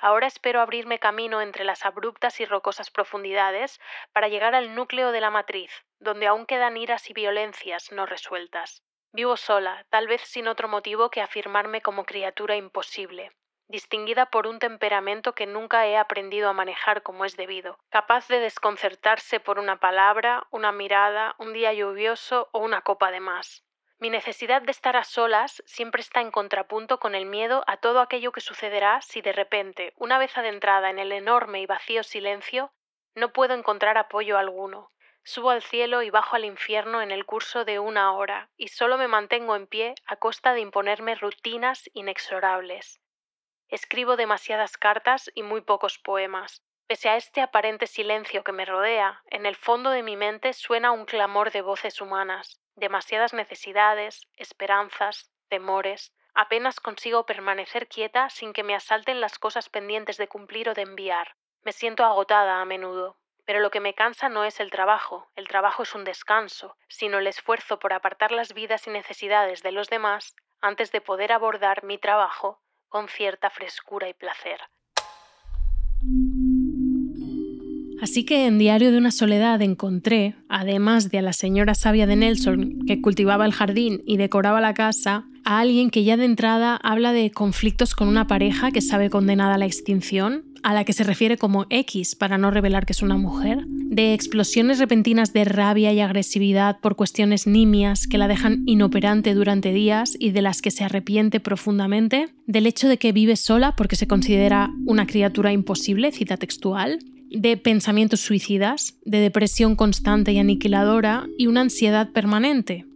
Ahora 0.00 0.26
espero 0.26 0.60
abrirme 0.60 0.98
camino 0.98 1.42
entre 1.42 1.64
las 1.64 1.84
abruptas 1.84 2.40
y 2.40 2.46
rocosas 2.46 2.90
profundidades 2.90 3.78
para 4.12 4.28
llegar 4.28 4.54
al 4.54 4.74
núcleo 4.74 5.12
de 5.12 5.20
la 5.20 5.30
matriz, 5.30 5.70
donde 5.98 6.26
aún 6.26 6.46
quedan 6.46 6.78
iras 6.78 7.10
y 7.10 7.12
violencias 7.12 7.92
no 7.92 8.06
resueltas. 8.06 8.82
Vivo 9.12 9.36
sola, 9.36 9.84
tal 9.90 10.06
vez 10.06 10.22
sin 10.22 10.48
otro 10.48 10.68
motivo 10.68 11.10
que 11.10 11.20
afirmarme 11.20 11.82
como 11.82 12.04
criatura 12.04 12.56
imposible, 12.56 13.32
distinguida 13.68 14.26
por 14.26 14.46
un 14.46 14.58
temperamento 14.58 15.34
que 15.34 15.46
nunca 15.46 15.86
he 15.86 15.96
aprendido 15.96 16.48
a 16.48 16.54
manejar 16.54 17.02
como 17.02 17.24
es 17.24 17.36
debido, 17.36 17.78
capaz 17.90 18.26
de 18.28 18.40
desconcertarse 18.40 19.38
por 19.38 19.58
una 19.58 19.80
palabra, 19.80 20.46
una 20.50 20.72
mirada, 20.72 21.34
un 21.38 21.52
día 21.52 21.72
lluvioso 21.72 22.48
o 22.52 22.60
una 22.60 22.80
copa 22.82 23.10
de 23.10 23.20
más. 23.20 23.64
Mi 24.00 24.08
necesidad 24.08 24.62
de 24.62 24.70
estar 24.70 24.96
a 24.96 25.04
solas 25.04 25.62
siempre 25.66 26.00
está 26.00 26.22
en 26.22 26.30
contrapunto 26.30 26.98
con 26.98 27.14
el 27.14 27.26
miedo 27.26 27.62
a 27.66 27.76
todo 27.76 28.00
aquello 28.00 28.32
que 28.32 28.40
sucederá 28.40 29.02
si 29.02 29.20
de 29.20 29.32
repente, 29.32 29.92
una 29.96 30.18
vez 30.18 30.38
adentrada 30.38 30.88
en 30.88 30.98
el 30.98 31.12
enorme 31.12 31.60
y 31.60 31.66
vacío 31.66 32.02
silencio, 32.02 32.72
no 33.14 33.34
puedo 33.34 33.52
encontrar 33.52 33.98
apoyo 33.98 34.38
alguno. 34.38 34.90
Subo 35.22 35.50
al 35.50 35.62
cielo 35.62 36.00
y 36.00 36.08
bajo 36.08 36.34
al 36.34 36.46
infierno 36.46 37.02
en 37.02 37.10
el 37.10 37.26
curso 37.26 37.66
de 37.66 37.78
una 37.78 38.14
hora, 38.14 38.48
y 38.56 38.68
solo 38.68 38.96
me 38.96 39.06
mantengo 39.06 39.54
en 39.54 39.66
pie 39.66 39.94
a 40.06 40.16
costa 40.16 40.54
de 40.54 40.60
imponerme 40.60 41.14
rutinas 41.14 41.90
inexorables. 41.92 43.02
Escribo 43.68 44.16
demasiadas 44.16 44.78
cartas 44.78 45.30
y 45.34 45.42
muy 45.42 45.60
pocos 45.60 45.98
poemas. 45.98 46.62
Pese 46.90 47.08
a 47.08 47.16
este 47.16 47.40
aparente 47.40 47.86
silencio 47.86 48.42
que 48.42 48.50
me 48.50 48.64
rodea, 48.64 49.22
en 49.26 49.46
el 49.46 49.54
fondo 49.54 49.90
de 49.90 50.02
mi 50.02 50.16
mente 50.16 50.52
suena 50.52 50.90
un 50.90 51.04
clamor 51.04 51.52
de 51.52 51.62
voces 51.62 52.00
humanas, 52.00 52.60
demasiadas 52.74 53.32
necesidades, 53.32 54.26
esperanzas, 54.34 55.30
temores. 55.48 56.12
Apenas 56.34 56.80
consigo 56.80 57.26
permanecer 57.26 57.86
quieta 57.86 58.28
sin 58.28 58.52
que 58.52 58.64
me 58.64 58.74
asalten 58.74 59.20
las 59.20 59.38
cosas 59.38 59.68
pendientes 59.68 60.16
de 60.16 60.26
cumplir 60.26 60.68
o 60.68 60.74
de 60.74 60.82
enviar. 60.82 61.36
Me 61.62 61.70
siento 61.70 62.04
agotada 62.04 62.60
a 62.60 62.64
menudo. 62.64 63.20
Pero 63.44 63.60
lo 63.60 63.70
que 63.70 63.78
me 63.78 63.94
cansa 63.94 64.28
no 64.28 64.42
es 64.44 64.58
el 64.58 64.72
trabajo, 64.72 65.30
el 65.36 65.46
trabajo 65.46 65.84
es 65.84 65.94
un 65.94 66.02
descanso, 66.02 66.76
sino 66.88 67.18
el 67.18 67.28
esfuerzo 67.28 67.78
por 67.78 67.92
apartar 67.92 68.32
las 68.32 68.52
vidas 68.52 68.88
y 68.88 68.90
necesidades 68.90 69.62
de 69.62 69.70
los 69.70 69.90
demás 69.90 70.34
antes 70.60 70.90
de 70.90 71.00
poder 71.00 71.30
abordar 71.30 71.84
mi 71.84 71.98
trabajo 71.98 72.60
con 72.88 73.06
cierta 73.06 73.48
frescura 73.48 74.08
y 74.08 74.14
placer. 74.14 74.60
Así 78.00 78.24
que 78.24 78.46
en 78.46 78.58
Diario 78.58 78.90
de 78.92 78.98
una 78.98 79.10
Soledad 79.10 79.60
encontré, 79.60 80.34
además 80.48 81.10
de 81.10 81.18
a 81.18 81.22
la 81.22 81.34
señora 81.34 81.74
sabia 81.74 82.06
de 82.06 82.16
Nelson, 82.16 82.86
que 82.86 83.02
cultivaba 83.02 83.44
el 83.44 83.52
jardín 83.52 84.02
y 84.06 84.16
decoraba 84.16 84.60
la 84.60 84.72
casa, 84.72 85.26
a 85.44 85.60
alguien 85.60 85.90
que 85.90 86.04
ya 86.04 86.16
de 86.16 86.24
entrada 86.24 86.76
habla 86.76 87.12
de 87.12 87.30
conflictos 87.30 87.94
con 87.94 88.08
una 88.08 88.26
pareja 88.26 88.70
que 88.70 88.80
sabe 88.80 89.10
condenada 89.10 89.54
a 89.54 89.58
la 89.58 89.66
extinción, 89.66 90.44
a 90.62 90.74
la 90.74 90.84
que 90.84 90.92
se 90.92 91.04
refiere 91.04 91.36
como 91.36 91.66
X 91.70 92.14
para 92.14 92.38
no 92.38 92.50
revelar 92.50 92.86
que 92.86 92.92
es 92.92 93.02
una 93.02 93.16
mujer, 93.16 93.64
de 93.66 94.14
explosiones 94.14 94.78
repentinas 94.78 95.32
de 95.32 95.44
rabia 95.44 95.92
y 95.92 96.00
agresividad 96.00 96.80
por 96.80 96.96
cuestiones 96.96 97.46
nimias 97.46 98.06
que 98.06 98.18
la 98.18 98.28
dejan 98.28 98.62
inoperante 98.66 99.34
durante 99.34 99.72
días 99.72 100.16
y 100.18 100.30
de 100.30 100.42
las 100.42 100.62
que 100.62 100.70
se 100.70 100.84
arrepiente 100.84 101.40
profundamente, 101.40 102.28
del 102.46 102.66
hecho 102.66 102.88
de 102.88 102.98
que 102.98 103.12
vive 103.12 103.36
sola 103.36 103.74
porque 103.76 103.96
se 103.96 104.06
considera 104.06 104.70
una 104.86 105.06
criatura 105.06 105.52
imposible, 105.52 106.12
cita 106.12 106.36
textual, 106.36 106.98
de 107.30 107.56
pensamientos 107.56 108.20
suicidas, 108.20 108.98
de 109.04 109.18
depresión 109.18 109.76
constante 109.76 110.32
y 110.32 110.38
aniquiladora 110.38 111.26
y 111.38 111.46
una 111.46 111.62
ansiedad 111.62 112.10
permanente. 112.10 112.86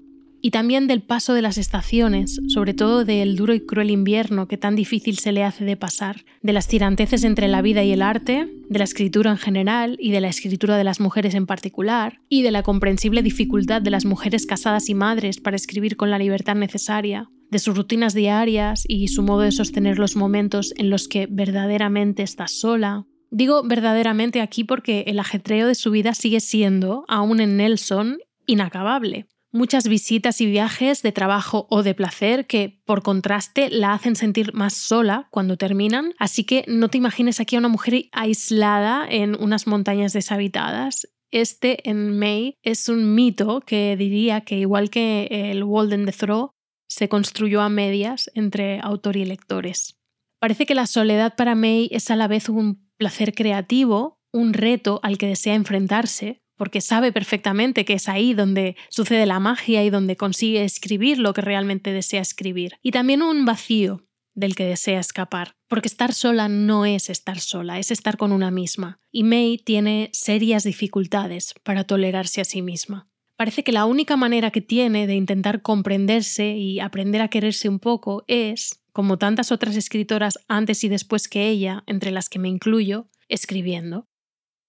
Y 0.43 0.51
también 0.51 0.87
del 0.89 1.01
paso 1.01 1.33
de 1.33 1.41
las 1.41 1.57
estaciones, 1.57 2.39
sobre 2.49 2.75
todo 2.75 3.07
del 3.07 3.35
duro 3.35 3.55
y 3.55 3.61
cruel 3.61 3.91
invierno 3.91 4.47
que 4.47 4.59
tan 4.59 4.77
difícil 4.77 5.17
se 5.17 5.33
le 5.33 5.43
hace 5.43 5.65
de 5.65 5.79
pasar, 5.79 6.27
de 6.43 6.53
las 6.53 6.69
tiranteces 6.69 7.25
entre 7.25 7.49
la 7.49 7.63
vida 7.63 7.83
y 7.83 7.93
el 7.93 8.03
arte, 8.03 8.51
de 8.69 8.79
la 8.79 8.85
escritura 8.85 9.31
en 9.31 9.39
general 9.39 9.97
y 9.99 10.11
de 10.11 10.21
la 10.21 10.29
escritura 10.29 10.77
de 10.77 10.85
las 10.85 11.01
mujeres 11.01 11.35
en 11.35 11.47
particular, 11.47 12.21
y 12.29 12.43
de 12.43 12.51
la 12.51 12.63
comprensible 12.63 13.23
dificultad 13.23 13.81
de 13.81 13.91
las 13.91 14.05
mujeres 14.05 14.45
casadas 14.45 14.91
y 14.91 14.95
madres 14.95 15.41
para 15.41 15.57
escribir 15.57 15.97
con 15.97 16.11
la 16.11 16.19
libertad 16.19 16.57
necesaria, 16.57 17.31
de 17.51 17.59
sus 17.59 17.75
rutinas 17.75 18.13
diarias 18.13 18.85
y 18.87 19.09
su 19.09 19.23
modo 19.23 19.41
de 19.41 19.53
sostener 19.53 19.99
los 19.99 20.15
momentos 20.15 20.75
en 20.77 20.91
los 20.91 21.09
que 21.09 21.27
verdaderamente 21.27 22.23
estás 22.23 22.53
sola, 22.53 23.07
Digo 23.35 23.65
verdaderamente 23.65 24.41
aquí 24.41 24.63
porque 24.63 25.01
el 25.09 25.19
ajetreo 25.19 25.67
de 25.67 25.75
su 25.75 25.91
vida 25.91 26.15
sigue 26.15 26.39
siendo, 26.39 27.05
aún 27.09 27.41
en 27.41 27.57
Nelson, 27.57 28.19
inacabable. 28.47 29.27
Muchas 29.51 29.89
visitas 29.89 30.41
y 30.41 30.47
viajes 30.47 31.03
de 31.03 31.11
trabajo 31.11 31.67
o 31.69 31.83
de 31.83 31.97
placer 31.97 32.47
que, 32.47 32.81
por 32.87 33.03
contraste, 33.03 33.71
la 33.71 33.93
hacen 33.93 34.15
sentir 34.15 34.55
más 34.55 34.75
sola 34.75 35.27
cuando 35.33 35.57
terminan. 35.57 36.15
Así 36.17 36.45
que 36.45 36.65
no 36.69 36.91
te 36.91 36.99
imagines 36.99 37.41
aquí 37.41 37.57
a 37.57 37.59
una 37.59 37.67
mujer 37.67 38.05
aislada 38.13 39.05
en 39.11 39.35
unas 39.35 39.67
montañas 39.67 40.13
deshabitadas. 40.13 41.09
Este 41.33 41.91
en 41.91 42.17
May 42.17 42.55
es 42.63 42.89
un 42.89 43.17
mito 43.17 43.63
que 43.63 43.97
diría 43.97 44.43
que, 44.43 44.59
igual 44.59 44.91
que 44.91 45.51
el 45.51 45.65
Walden 45.65 46.07
de 46.07 46.13
Throw, 46.13 46.53
se 46.87 47.09
construyó 47.09 47.63
a 47.63 47.69
medias 47.69 48.31
entre 48.37 48.79
autor 48.79 49.17
y 49.17 49.25
lectores. 49.25 49.99
Parece 50.39 50.67
que 50.67 50.77
la 50.77 50.87
soledad 50.87 51.35
para 51.35 51.57
May 51.57 51.89
es 51.91 52.13
a 52.13 52.17
la 52.17 52.29
vez 52.29 52.49
un 52.49 52.84
placer 52.97 53.35
creativo, 53.35 54.21
un 54.33 54.53
reto 54.53 55.01
al 55.03 55.19
que 55.19 55.27
desea 55.27 55.55
enfrentarse, 55.55 56.43
porque 56.57 56.81
sabe 56.81 57.13
perfectamente 57.13 57.85
que 57.85 57.95
es 57.95 58.09
ahí 58.09 58.35
donde 58.35 58.77
sucede 58.89 59.27
la 59.27 59.41
magia 59.41 59.85
y 59.85 59.91
donde 59.91 60.17
consigue 60.17 60.65
escribir 60.65 61.19
lo 61.19 61.33
que 61.33 61.41
realmente 61.41 61.93
desea 61.93 62.21
escribir. 62.21 62.79
Y 62.83 62.93
también 62.93 63.23
un 63.23 63.45
vacío 63.45 64.05
del 64.35 64.55
que 64.55 64.65
desea 64.65 65.01
escapar, 65.01 65.57
porque 65.69 65.89
estar 65.89 66.13
sola 66.13 66.49
no 66.49 66.87
es 66.87 67.09
estar 67.09 67.39
sola, 67.39 67.79
es 67.79 67.91
estar 67.91 68.17
con 68.17 68.33
una 68.33 68.51
misma. 68.51 68.99
Y 69.11 69.23
May 69.23 69.59
tiene 69.59 70.11
serias 70.13 70.65
dificultades 70.65 71.55
para 71.63 71.85
tolerarse 71.85 72.41
a 72.41 72.45
sí 72.45 72.63
misma. 72.63 73.09
Parece 73.37 73.65
que 73.65 73.73
la 73.73 73.85
única 73.85 74.17
manera 74.17 74.51
que 74.51 74.61
tiene 74.61 75.07
de 75.07 75.17
intentar 75.17 75.63
comprenderse 75.63 76.57
y 76.57 76.79
aprender 76.81 77.21
a 77.21 77.29
quererse 77.29 77.69
un 77.69 77.81
poco 77.81 78.25
es 78.29 78.84
como 78.95 79.19
tantas 79.19 79.51
otras 79.51 79.75
escritoras 79.75 80.39
antes 80.49 80.85
y 80.85 80.89
después 80.89 81.29
que 81.29 81.49
ella, 81.49 81.83
entre 81.87 82.13
las 82.13 82.29
que 82.29 82.39
me 82.39 82.49
incluyo, 82.49 83.09
escribiendo. 83.29 84.07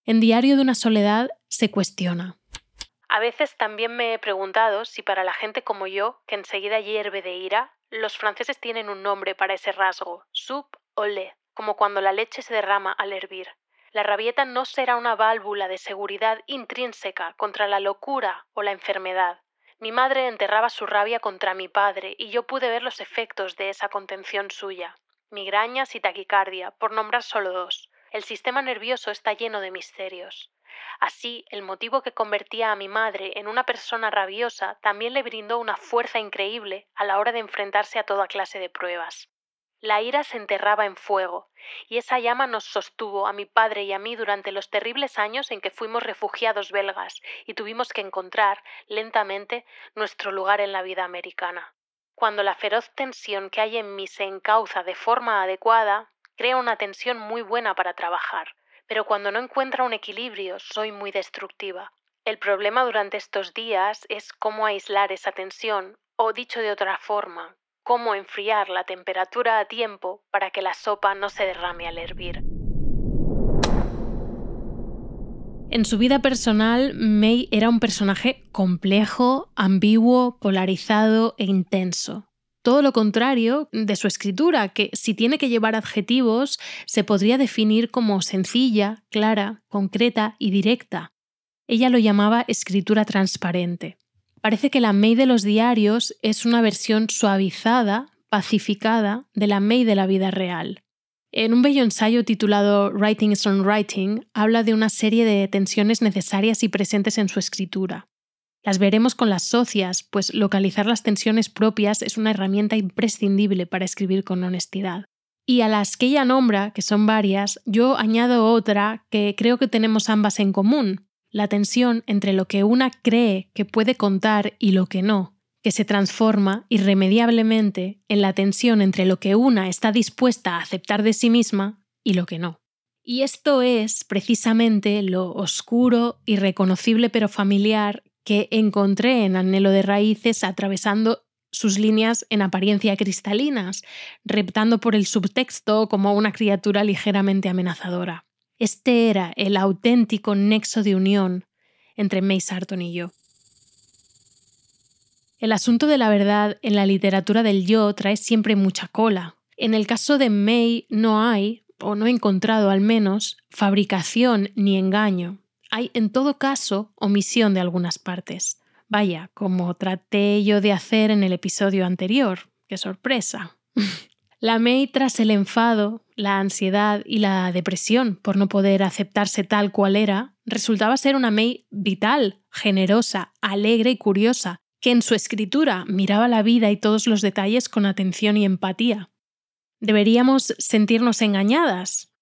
En 0.04 0.20
Diario 0.20 0.56
de 0.56 0.64
una 0.64 0.74
Soledad 0.74 1.30
se 1.48 1.70
cuestiona. 1.70 2.40
A 3.08 3.20
veces 3.20 3.56
también 3.56 3.96
me 3.96 4.16
he 4.16 4.20
preguntado 4.20 4.84
si 4.84 5.04
para 5.04 5.24
la 5.24 5.34
gente 5.34 5.64
como 5.64 5.86
yo, 5.86 6.24
que 6.26 6.34
enseguida 6.34 6.80
hierve 6.80 7.22
de 7.22 7.38
ira, 7.38 7.76
los 7.92 8.18
franceses 8.18 8.60
tienen 8.60 8.90
un 8.90 9.04
nombre 9.04 9.36
para 9.36 9.54
ese 9.54 9.72
rasgo, 9.72 10.26
soup 10.32 10.76
o 10.96 11.06
lait, 11.06 11.34
como 11.54 11.76
cuando 11.76 12.02
la 12.02 12.12
leche 12.12 12.42
se 12.42 12.56
derrama 12.56 12.92
al 12.92 13.14
hervir. 13.14 13.48
La 13.92 14.02
rabieta 14.02 14.44
no 14.44 14.66
será 14.66 14.98
una 14.98 15.16
válvula 15.16 15.68
de 15.68 15.78
seguridad 15.78 16.40
intrínseca 16.48 17.36
contra 17.38 17.68
la 17.68 17.80
locura 17.80 18.48
o 18.54 18.64
la 18.64 18.72
enfermedad, 18.72 19.40
mi 19.86 19.92
madre 19.92 20.28
enterraba 20.28 20.72
su 20.72 20.88
rabia 20.88 21.20
contra 21.20 21.54
mi 21.54 21.68
padre 21.68 22.16
y 22.18 22.32
yo 22.32 22.48
pude 22.48 22.70
ver 22.70 22.82
los 22.82 23.00
efectos 23.02 23.56
de 23.56 23.70
esa 23.70 23.88
contención 23.88 24.50
suya. 24.50 24.96
Migrañas 25.30 25.94
y 25.94 26.00
taquicardia, 26.00 26.72
por 26.72 26.92
nombrar 26.92 27.22
solo 27.22 27.54
dos. 27.54 27.92
El 28.10 28.24
sistema 28.24 28.64
nervioso 28.64 29.12
está 29.12 29.34
lleno 29.34 29.62
de 29.62 29.70
misterios. 29.70 30.52
Así, 31.00 31.46
el 31.52 31.62
motivo 31.62 32.02
que 32.02 32.14
convertía 32.16 32.72
a 32.72 32.76
mi 32.76 32.88
madre 32.88 33.34
en 33.36 33.48
una 33.48 33.64
persona 33.64 34.10
rabiosa 34.10 34.80
también 34.82 35.14
le 35.14 35.22
brindó 35.22 35.60
una 35.60 35.78
fuerza 35.78 36.18
increíble 36.18 36.88
a 36.96 37.06
la 37.06 37.20
hora 37.20 37.32
de 37.32 37.38
enfrentarse 37.38 38.00
a 38.00 38.06
toda 38.06 38.28
clase 38.28 38.58
de 38.58 38.72
pruebas. 38.72 39.30
La 39.86 40.02
ira 40.02 40.24
se 40.24 40.38
enterraba 40.38 40.88
en 40.88 40.96
fuego, 40.96 41.48
y 41.88 42.00
esa 42.00 42.18
llama 42.18 42.48
nos 42.48 42.64
sostuvo 42.64 43.28
a 43.28 43.34
mi 43.34 43.46
padre 43.46 43.84
y 43.84 43.94
a 43.94 44.00
mí 44.00 44.16
durante 44.16 44.52
los 44.52 44.72
terribles 44.72 45.20
años 45.20 45.52
en 45.52 45.62
que 45.62 45.70
fuimos 45.70 46.02
refugiados 46.02 46.72
belgas 46.72 47.22
y 47.46 47.54
tuvimos 47.54 47.94
que 47.94 48.02
encontrar, 48.02 48.64
lentamente, 48.88 49.64
nuestro 49.94 50.32
lugar 50.32 50.60
en 50.60 50.72
la 50.72 50.82
vida 50.82 51.04
americana. 51.04 51.76
Cuando 52.16 52.42
la 52.42 52.56
feroz 52.56 52.96
tensión 52.96 53.52
que 53.52 53.62
hay 53.62 53.78
en 53.78 53.96
mí 53.96 54.08
se 54.08 54.24
encauza 54.24 54.82
de 54.82 54.96
forma 54.96 55.44
adecuada, 55.44 56.10
crea 56.36 56.58
una 56.58 56.78
tensión 56.78 57.20
muy 57.20 57.44
buena 57.44 57.76
para 57.76 57.94
trabajar, 57.94 58.56
pero 58.88 59.06
cuando 59.06 59.32
no 59.32 59.38
encuentra 59.38 59.84
un 59.84 59.94
equilibrio 59.94 60.58
soy 60.58 60.92
muy 60.92 61.12
destructiva. 61.12 61.94
El 62.24 62.40
problema 62.40 62.84
durante 62.86 63.18
estos 63.18 63.54
días 63.54 64.08
es 64.10 64.34
cómo 64.34 64.66
aislar 64.66 65.12
esa 65.12 65.32
tensión, 65.32 65.96
o 66.16 66.34
dicho 66.34 66.60
de 66.60 66.72
otra 66.72 66.98
forma, 66.98 67.56
cómo 67.86 68.16
enfriar 68.16 68.68
la 68.70 68.84
temperatura 68.84 69.60
a 69.60 69.66
tiempo 69.66 70.24
para 70.32 70.50
que 70.50 70.64
la 70.64 70.74
sopa 70.74 71.14
no 71.14 71.30
se 71.30 71.46
derrame 71.46 71.88
al 71.88 72.00
hervir. 72.00 72.44
En 75.70 75.86
su 75.86 76.00
vida 76.00 76.20
personal, 76.20 76.96
May 76.96 77.48
era 77.52 77.70
un 77.70 77.80
personaje 77.80 78.50
complejo, 78.52 79.52
ambiguo, 79.56 80.40
polarizado 80.40 81.36
e 81.38 81.46
intenso. 81.46 82.26
Todo 82.64 82.82
lo 82.82 82.92
contrario 82.92 83.70
de 83.72 83.96
su 83.96 84.08
escritura, 84.08 84.70
que 84.70 84.90
si 84.94 85.14
tiene 85.14 85.38
que 85.38 85.50
llevar 85.50 85.76
adjetivos, 85.76 86.60
se 86.88 87.04
podría 87.04 87.38
definir 87.38 87.92
como 87.92 88.22
sencilla, 88.24 89.04
clara, 89.12 89.62
concreta 89.68 90.36
y 90.40 90.50
directa. 90.50 91.14
Ella 91.68 91.90
lo 91.90 92.00
llamaba 92.00 92.46
escritura 92.48 93.06
transparente. 93.06 93.98
Parece 94.46 94.70
que 94.70 94.80
la 94.80 94.94
May 94.94 95.16
de 95.16 95.26
los 95.26 95.42
diarios 95.42 96.16
es 96.22 96.46
una 96.46 96.62
versión 96.62 97.10
suavizada, 97.10 98.12
pacificada, 98.30 99.26
de 99.34 99.48
la 99.48 99.60
May 99.60 99.86
de 99.86 99.96
la 99.96 100.06
vida 100.06 100.30
real. 100.30 100.84
En 101.32 101.52
un 101.52 101.64
bello 101.64 101.82
ensayo 101.82 102.24
titulado 102.24 102.92
Writing 102.92 103.32
is 103.32 103.48
on 103.48 103.66
Writing, 103.66 104.28
habla 104.36 104.62
de 104.62 104.76
una 104.76 104.90
serie 104.90 105.26
de 105.26 105.48
tensiones 105.48 106.04
necesarias 106.04 106.62
y 106.62 106.70
presentes 106.70 107.18
en 107.18 107.28
su 107.28 107.40
escritura. 107.40 108.08
Las 108.64 108.78
veremos 108.78 109.16
con 109.16 109.32
las 109.32 109.42
socias, 109.42 110.04
pues 110.04 110.32
localizar 110.32 110.86
las 110.86 111.02
tensiones 111.02 111.50
propias 111.50 112.04
es 112.04 112.16
una 112.16 112.30
herramienta 112.30 112.78
imprescindible 112.78 113.66
para 113.66 113.86
escribir 113.86 114.24
con 114.24 114.44
honestidad. 114.44 115.06
Y 115.48 115.62
a 115.62 115.68
las 115.68 115.98
que 115.98 116.06
ella 116.06 116.24
nombra, 116.24 116.70
que 116.70 116.84
son 116.84 117.08
varias, 117.08 117.64
yo 117.66 117.98
añado 117.98 118.46
otra 118.46 119.08
que 119.10 119.34
creo 119.36 119.58
que 119.58 119.68
tenemos 119.68 120.08
ambas 120.08 120.40
en 120.40 120.54
común, 120.54 121.08
la 121.36 121.50
tensión 121.50 122.06
entre 122.08 122.32
lo 122.32 122.48
que 122.48 122.64
una 122.64 122.90
cree 122.90 123.52
que 123.54 123.66
puede 123.66 123.96
contar 123.96 124.54
y 124.58 124.72
lo 124.72 124.86
que 124.86 125.02
no, 125.02 125.38
que 125.62 125.72
se 125.72 125.84
transforma 125.84 126.66
irremediablemente 126.70 128.00
en 128.08 128.22
la 128.22 128.32
tensión 128.32 128.82
entre 128.82 129.06
lo 129.06 129.20
que 129.20 129.36
una 129.36 129.68
está 129.68 129.92
dispuesta 129.92 130.56
a 130.56 130.62
aceptar 130.62 131.04
de 131.04 131.12
sí 131.12 131.30
misma 131.30 131.84
y 132.06 132.14
lo 132.14 132.26
que 132.26 132.40
no. 132.40 132.62
Y 133.04 133.24
esto 133.24 133.62
es 133.62 134.06
precisamente 134.06 135.02
lo 135.02 135.34
oscuro, 135.34 136.22
irreconocible 136.26 137.10
pero 137.10 137.28
familiar 137.28 138.02
que 138.24 138.48
encontré 138.50 139.26
en 139.26 139.36
Anhelo 139.36 139.72
de 139.72 139.82
Raíces 139.82 140.42
atravesando 140.42 141.26
sus 141.52 141.78
líneas 141.78 142.26
en 142.30 142.44
apariencia 142.44 142.96
cristalinas, 142.96 143.84
reptando 144.24 144.80
por 144.80 144.96
el 144.96 145.06
subtexto 145.06 145.90
como 145.90 146.14
una 146.14 146.32
criatura 146.32 146.86
ligeramente 146.86 147.50
amenazadora. 147.50 148.26
Este 148.58 149.10
era 149.10 149.34
el 149.36 149.58
auténtico 149.58 150.36
nexo 150.36 150.82
de 150.84 150.96
unión 150.96 151.46
entre 151.96 152.22
May 152.22 152.40
Sarton 152.40 152.82
y 152.82 152.94
yo. 152.94 153.12
El 155.40 155.52
asunto 155.52 155.88
de 155.88 155.98
la 155.98 156.10
verdad 156.10 156.58
en 156.62 156.76
la 156.76 156.86
literatura 156.86 157.44
del 157.44 157.66
yo 157.66 157.94
trae 157.94 158.18
siempre 158.18 158.56
mucha 158.56 158.88
cola. 158.88 159.36
En 159.58 159.74
el 159.74 159.86
caso 159.88 160.18
de 160.18 160.30
May 160.30 160.88
no 160.90 161.22
hay, 161.22 161.66
o 161.80 161.96
no 161.96 162.08
he 162.08 162.10
encontrado 162.10 162.70
al 162.70 162.82
menos, 162.82 163.38
fabricación 163.50 164.52
ni 164.56 164.78
engaño. 164.78 165.40
Hay 165.70 165.92
en 165.94 166.10
todo 166.10 166.38
caso 166.38 166.94
omisión 166.96 167.54
de 167.54 167.60
algunas 167.60 168.00
partes. 168.00 168.62
Vaya, 168.88 169.30
como 169.34 169.74
traté 169.74 170.44
yo 170.44 170.62
de 170.62 170.72
hacer 170.72 171.12
en 171.12 171.24
el 171.24 171.34
episodio 171.34 171.86
anterior. 171.86 172.50
¡Qué 172.68 172.78
sorpresa! 172.78 173.58
la 174.40 174.60
May 174.60 174.88
tras 174.88 175.20
el 175.20 175.32
enfado, 175.32 176.06
la 176.16 176.40
ansiedad 176.40 177.02
y 177.06 177.20
la 177.20 177.52
depresión 177.52 178.16
por 178.16 178.38
no 178.38 178.48
poder 178.48 178.84
aceptarse 178.84 179.44
tal 179.44 179.72
cual 179.72 179.96
era, 179.96 180.36
resultaba 180.46 180.98
ser 180.98 181.16
una 181.16 181.32
May 181.32 181.68
vital, 181.72 182.42
generosa, 182.52 183.34
alegre 183.42 183.92
y 183.92 183.98
curiosa, 183.98 184.62
que 184.82 184.92
en 184.92 185.02
su 185.02 185.16
escritura 185.16 185.86
miraba 185.88 186.28
la 186.28 186.44
vida 186.44 186.72
y 186.72 186.78
todos 186.78 187.08
los 187.08 187.22
detalles 187.22 187.70
con 187.70 187.86
atención 187.86 188.38
y 188.38 188.46
empatía. 188.46 189.10
¿Deberíamos 189.80 190.54
sentirnos 190.58 191.22
engañadas? 191.22 192.15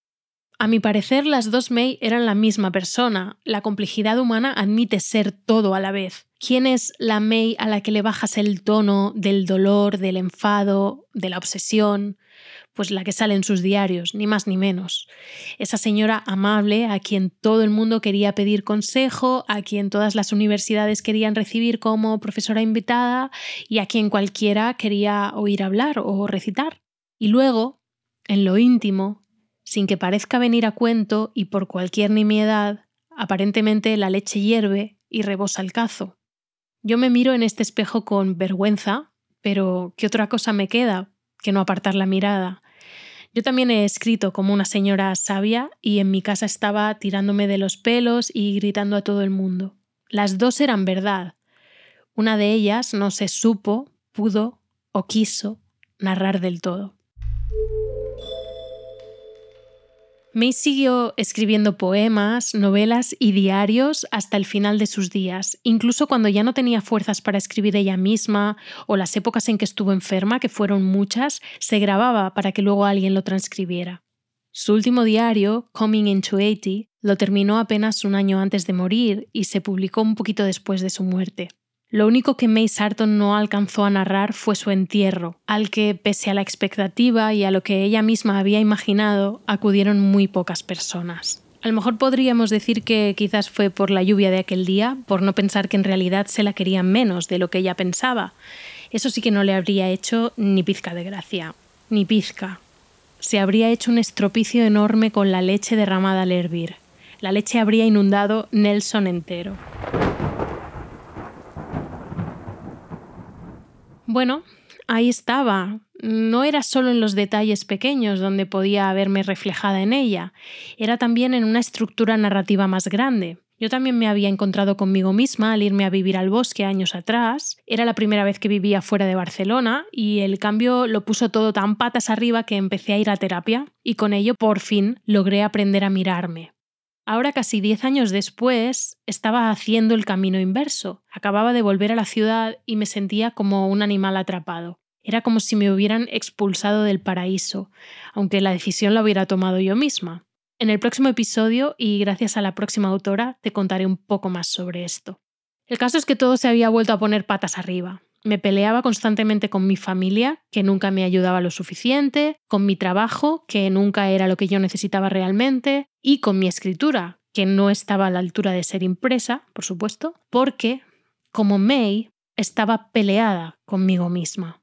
A 0.59 0.67
mi 0.67 0.79
parecer, 0.79 1.25
las 1.25 1.51
dos 1.51 1.71
May 1.71 1.97
eran 2.01 2.25
la 2.25 2.35
misma 2.35 2.71
persona. 2.71 3.37
La 3.43 3.61
complejidad 3.61 4.19
humana 4.19 4.53
admite 4.53 4.99
ser 4.99 5.31
todo 5.31 5.75
a 5.75 5.79
la 5.79 5.91
vez. 5.91 6.27
¿Quién 6.39 6.67
es 6.67 6.93
la 6.99 7.19
May 7.19 7.55
a 7.59 7.67
la 7.67 7.81
que 7.81 7.91
le 7.91 8.01
bajas 8.01 8.37
el 8.37 8.63
tono 8.63 9.13
del 9.15 9.45
dolor, 9.45 9.97
del 9.97 10.17
enfado, 10.17 11.07
de 11.13 11.29
la 11.29 11.37
obsesión? 11.37 12.17
Pues 12.73 12.91
la 12.91 13.03
que 13.03 13.11
sale 13.11 13.35
en 13.35 13.43
sus 13.43 13.61
diarios, 13.61 14.15
ni 14.15 14.27
más 14.27 14.47
ni 14.47 14.57
menos. 14.57 15.07
Esa 15.57 15.77
señora 15.77 16.23
amable 16.25 16.85
a 16.85 16.99
quien 16.99 17.29
todo 17.29 17.63
el 17.63 17.69
mundo 17.69 18.01
quería 18.01 18.33
pedir 18.33 18.63
consejo, 18.63 19.45
a 19.47 19.61
quien 19.61 19.89
todas 19.89 20.15
las 20.15 20.31
universidades 20.31 21.01
querían 21.01 21.35
recibir 21.35 21.79
como 21.79 22.19
profesora 22.19 22.61
invitada 22.61 23.31
y 23.67 23.79
a 23.79 23.85
quien 23.85 24.09
cualquiera 24.09 24.75
quería 24.75 25.31
oír 25.35 25.63
hablar 25.63 25.99
o 25.99 26.27
recitar. 26.27 26.81
Y 27.19 27.27
luego, 27.27 27.81
en 28.27 28.43
lo 28.43 28.57
íntimo, 28.57 29.22
sin 29.63 29.87
que 29.87 29.97
parezca 29.97 30.39
venir 30.39 30.65
a 30.65 30.71
cuento 30.71 31.31
y 31.33 31.45
por 31.45 31.67
cualquier 31.67 32.11
nimiedad, 32.11 32.85
aparentemente 33.15 33.95
la 33.97 34.09
leche 34.09 34.39
hierve 34.39 34.97
y 35.09 35.21
rebosa 35.21 35.61
el 35.61 35.71
cazo. 35.71 36.17
Yo 36.81 36.97
me 36.97 37.09
miro 37.09 37.33
en 37.33 37.43
este 37.43 37.63
espejo 37.63 38.03
con 38.03 38.37
vergüenza, 38.37 39.11
pero 39.41 39.93
¿qué 39.95 40.07
otra 40.07 40.27
cosa 40.27 40.53
me 40.53 40.67
queda 40.67 41.11
que 41.41 41.51
no 41.51 41.61
apartar 41.61 41.95
la 41.95 42.05
mirada? 42.05 42.61
Yo 43.33 43.41
también 43.41 43.71
he 43.71 43.83
escrito 43.83 44.31
como 44.31 44.53
una 44.53 44.65
señora 44.65 45.15
sabia 45.15 45.71
y 45.81 45.99
en 45.99 46.11
mi 46.11 46.21
casa 46.21 46.45
estaba 46.45 46.93
tirándome 46.99 47.47
de 47.47 47.57
los 47.57 47.77
pelos 47.77 48.29
y 48.33 48.55
gritando 48.55 48.95
a 48.95 49.01
todo 49.01 49.23
el 49.23 49.31
mundo. 49.31 49.75
Las 50.09 50.37
dos 50.37 50.61
eran 50.61 50.85
verdad. 50.85 51.35
Una 52.15 52.37
de 52.37 52.51
ellas 52.51 52.93
no 52.93 53.09
se 53.09 53.27
supo, 53.27 53.89
pudo 54.11 54.59
o 54.91 55.07
quiso 55.07 55.59
narrar 55.97 56.41
del 56.41 56.61
todo. 56.61 56.95
May 60.35 60.51
siguió 60.51 61.13
escribiendo 61.15 61.77
poemas, 61.77 62.55
novelas 62.55 63.15
y 63.19 63.33
diarios 63.33 64.07
hasta 64.09 64.35
el 64.35 64.45
final 64.45 64.79
de 64.79 64.87
sus 64.87 65.11
días, 65.11 65.59
incluso 65.61 66.07
cuando 66.07 66.27
ya 66.27 66.41
no 66.41 66.55
tenía 66.55 66.81
fuerzas 66.81 67.21
para 67.21 67.37
escribir 67.37 67.75
ella 67.75 67.97
misma 67.97 68.57
o 68.87 68.97
las 68.97 69.15
épocas 69.15 69.47
en 69.49 69.59
que 69.59 69.65
estuvo 69.65 69.93
enferma, 69.93 70.39
que 70.39 70.49
fueron 70.49 70.83
muchas, 70.83 71.39
se 71.59 71.77
grababa 71.77 72.33
para 72.33 72.51
que 72.51 72.63
luego 72.63 72.85
alguien 72.85 73.13
lo 73.13 73.23
transcribiera. 73.23 74.01
Su 74.51 74.73
último 74.73 75.03
diario, 75.03 75.69
Coming 75.71 76.07
into 76.07 76.37
80, 76.37 76.89
lo 77.01 77.15
terminó 77.15 77.59
apenas 77.59 78.03
un 78.03 78.15
año 78.15 78.39
antes 78.39 78.65
de 78.65 78.73
morir 78.73 79.29
y 79.33 79.43
se 79.43 79.61
publicó 79.61 80.01
un 80.01 80.15
poquito 80.15 80.43
después 80.43 80.81
de 80.81 80.89
su 80.89 81.03
muerte. 81.03 81.49
Lo 81.93 82.07
único 82.07 82.37
que 82.37 82.47
May 82.47 82.69
Sarton 82.69 83.19
no 83.19 83.37
alcanzó 83.37 83.85
a 83.85 83.89
narrar 83.91 84.33
fue 84.33 84.55
su 84.55 84.71
entierro, 84.71 85.35
al 85.45 85.69
que, 85.69 85.93
pese 85.93 86.31
a 86.31 86.33
la 86.33 86.41
expectativa 86.41 87.35
y 87.35 87.43
a 87.43 87.51
lo 87.51 87.61
que 87.61 87.83
ella 87.83 88.01
misma 88.01 88.39
había 88.39 88.59
imaginado, 88.59 89.41
acudieron 89.45 89.99
muy 89.99 90.27
pocas 90.27 90.63
personas. 90.63 91.43
A 91.61 91.67
lo 91.67 91.75
mejor 91.75 91.99
podríamos 91.99 92.49
decir 92.49 92.81
que 92.81 93.13
quizás 93.15 93.51
fue 93.51 93.69
por 93.69 93.91
la 93.91 94.01
lluvia 94.01 94.31
de 94.31 94.39
aquel 94.39 94.65
día, 94.65 94.97
por 95.05 95.21
no 95.21 95.35
pensar 95.35 95.69
que 95.69 95.77
en 95.77 95.83
realidad 95.83 96.25
se 96.25 96.41
la 96.41 96.53
querían 96.53 96.91
menos 96.91 97.27
de 97.27 97.37
lo 97.37 97.51
que 97.51 97.59
ella 97.59 97.75
pensaba. 97.75 98.33
Eso 98.89 99.11
sí 99.11 99.21
que 99.21 99.29
no 99.29 99.43
le 99.43 99.53
habría 99.53 99.87
hecho 99.87 100.33
ni 100.35 100.63
pizca 100.63 100.95
de 100.95 101.03
gracia, 101.03 101.53
ni 101.91 102.05
pizca. 102.05 102.59
Se 103.19 103.37
habría 103.37 103.69
hecho 103.69 103.91
un 103.91 103.99
estropicio 103.99 104.65
enorme 104.65 105.11
con 105.11 105.31
la 105.31 105.43
leche 105.43 105.75
derramada 105.75 106.23
al 106.23 106.31
hervir. 106.31 106.73
La 107.19 107.31
leche 107.31 107.59
habría 107.59 107.85
inundado 107.85 108.47
Nelson 108.51 109.05
entero. 109.05 109.55
Bueno, 114.05 114.43
ahí 114.87 115.09
estaba. 115.09 115.79
No 116.01 116.43
era 116.43 116.61
solo 116.63 116.89
en 116.91 116.99
los 116.99 117.15
detalles 117.15 117.63
pequeños 117.63 118.19
donde 118.19 118.45
podía 118.45 118.91
verme 118.93 119.23
reflejada 119.23 119.81
en 119.81 119.93
ella, 119.93 120.33
era 120.77 120.97
también 120.97 121.33
en 121.33 121.45
una 121.45 121.59
estructura 121.59 122.17
narrativa 122.17 122.67
más 122.67 122.87
grande. 122.87 123.37
Yo 123.59 123.69
también 123.69 123.97
me 123.97 124.09
había 124.09 124.27
encontrado 124.27 124.75
conmigo 124.75 125.13
misma 125.13 125.53
al 125.53 125.63
irme 125.63 125.85
a 125.85 125.89
vivir 125.89 126.17
al 126.17 126.29
bosque 126.29 126.65
años 126.65 126.95
atrás. 126.95 127.57
Era 127.65 127.85
la 127.85 127.95
primera 127.95 128.25
vez 128.25 128.37
que 128.37 128.49
vivía 128.49 128.81
fuera 128.81 129.05
de 129.05 129.15
Barcelona 129.15 129.85
y 129.89 130.19
el 130.19 130.37
cambio 130.37 130.85
lo 130.85 131.05
puso 131.05 131.29
todo 131.29 131.53
tan 131.53 131.77
patas 131.77 132.09
arriba 132.09 132.43
que 132.43 132.57
empecé 132.57 132.91
a 132.91 132.97
ir 132.97 133.09
a 133.09 133.15
terapia 133.15 133.65
y 133.81 133.95
con 133.95 134.11
ello 134.11 134.35
por 134.35 134.59
fin 134.59 134.99
logré 135.05 135.43
aprender 135.43 135.85
a 135.85 135.89
mirarme. 135.89 136.52
Ahora, 137.05 137.33
casi 137.33 137.59
diez 137.59 137.83
años 137.83 138.11
después, 138.11 138.97
estaba 139.05 139.49
haciendo 139.49 139.93
el 139.93 140.05
camino 140.05 140.39
inverso. 140.39 141.03
Acababa 141.11 141.51
de 141.51 141.61
volver 141.61 141.91
a 141.91 141.95
la 141.95 142.05
ciudad 142.05 142.57
y 142.65 142.77
me 142.77 142.85
sentía 142.85 143.31
como 143.31 143.67
un 143.67 143.81
animal 143.81 144.15
atrapado. 144.15 144.79
Era 145.03 145.21
como 145.21 145.41
si 145.41 145.57
me 145.57 145.69
hubieran 145.69 146.07
expulsado 146.09 146.83
del 146.83 147.01
paraíso, 147.01 147.69
aunque 148.13 148.39
la 148.39 148.51
decisión 148.51 148.93
la 148.93 149.03
hubiera 149.03 149.25
tomado 149.25 149.59
yo 149.59 149.75
misma. 149.75 150.25
En 150.59 150.69
el 150.69 150.79
próximo 150.79 151.09
episodio, 151.09 151.75
y 151.77 151.99
gracias 151.99 152.37
a 152.37 152.41
la 152.41 152.55
próxima 152.55 152.87
autora, 152.87 153.37
te 153.41 153.51
contaré 153.51 153.85
un 153.85 153.97
poco 153.97 154.29
más 154.29 154.47
sobre 154.47 154.85
esto. 154.85 155.19
El 155.67 155.77
caso 155.77 155.97
es 155.97 156.05
que 156.05 156.15
todo 156.15 156.37
se 156.37 156.47
había 156.47 156.69
vuelto 156.69 156.93
a 156.93 156.99
poner 156.99 157.25
patas 157.25 157.57
arriba. 157.57 158.01
Me 158.25 158.39
peleaba 158.39 158.81
constantemente 158.81 159.49
con 159.49 159.67
mi 159.67 159.75
familia, 159.75 160.41
que 160.49 160.63
nunca 160.63 160.91
me 160.91 161.03
ayudaba 161.03 161.41
lo 161.41 161.51
suficiente, 161.51 162.37
con 162.47 162.65
mi 162.65 162.77
trabajo, 162.77 163.43
que 163.47 163.69
nunca 163.69 164.09
era 164.09 164.27
lo 164.27 164.37
que 164.37 164.47
yo 164.47 164.59
necesitaba 164.59 165.09
realmente, 165.09 165.87
y 166.01 166.19
con 166.19 166.39
mi 166.39 166.47
escritura, 166.47 167.19
que 167.33 167.45
no 167.45 167.69
estaba 167.69 168.07
a 168.07 168.09
la 168.09 168.19
altura 168.19 168.51
de 168.51 168.63
ser 168.63 168.81
impresa, 168.81 169.43
por 169.53 169.65
supuesto, 169.65 170.13
porque, 170.29 170.81
como 171.33 171.57
May, 171.57 172.11
estaba 172.37 172.91
peleada 172.91 173.59
conmigo 173.65 174.09
misma. 174.09 174.61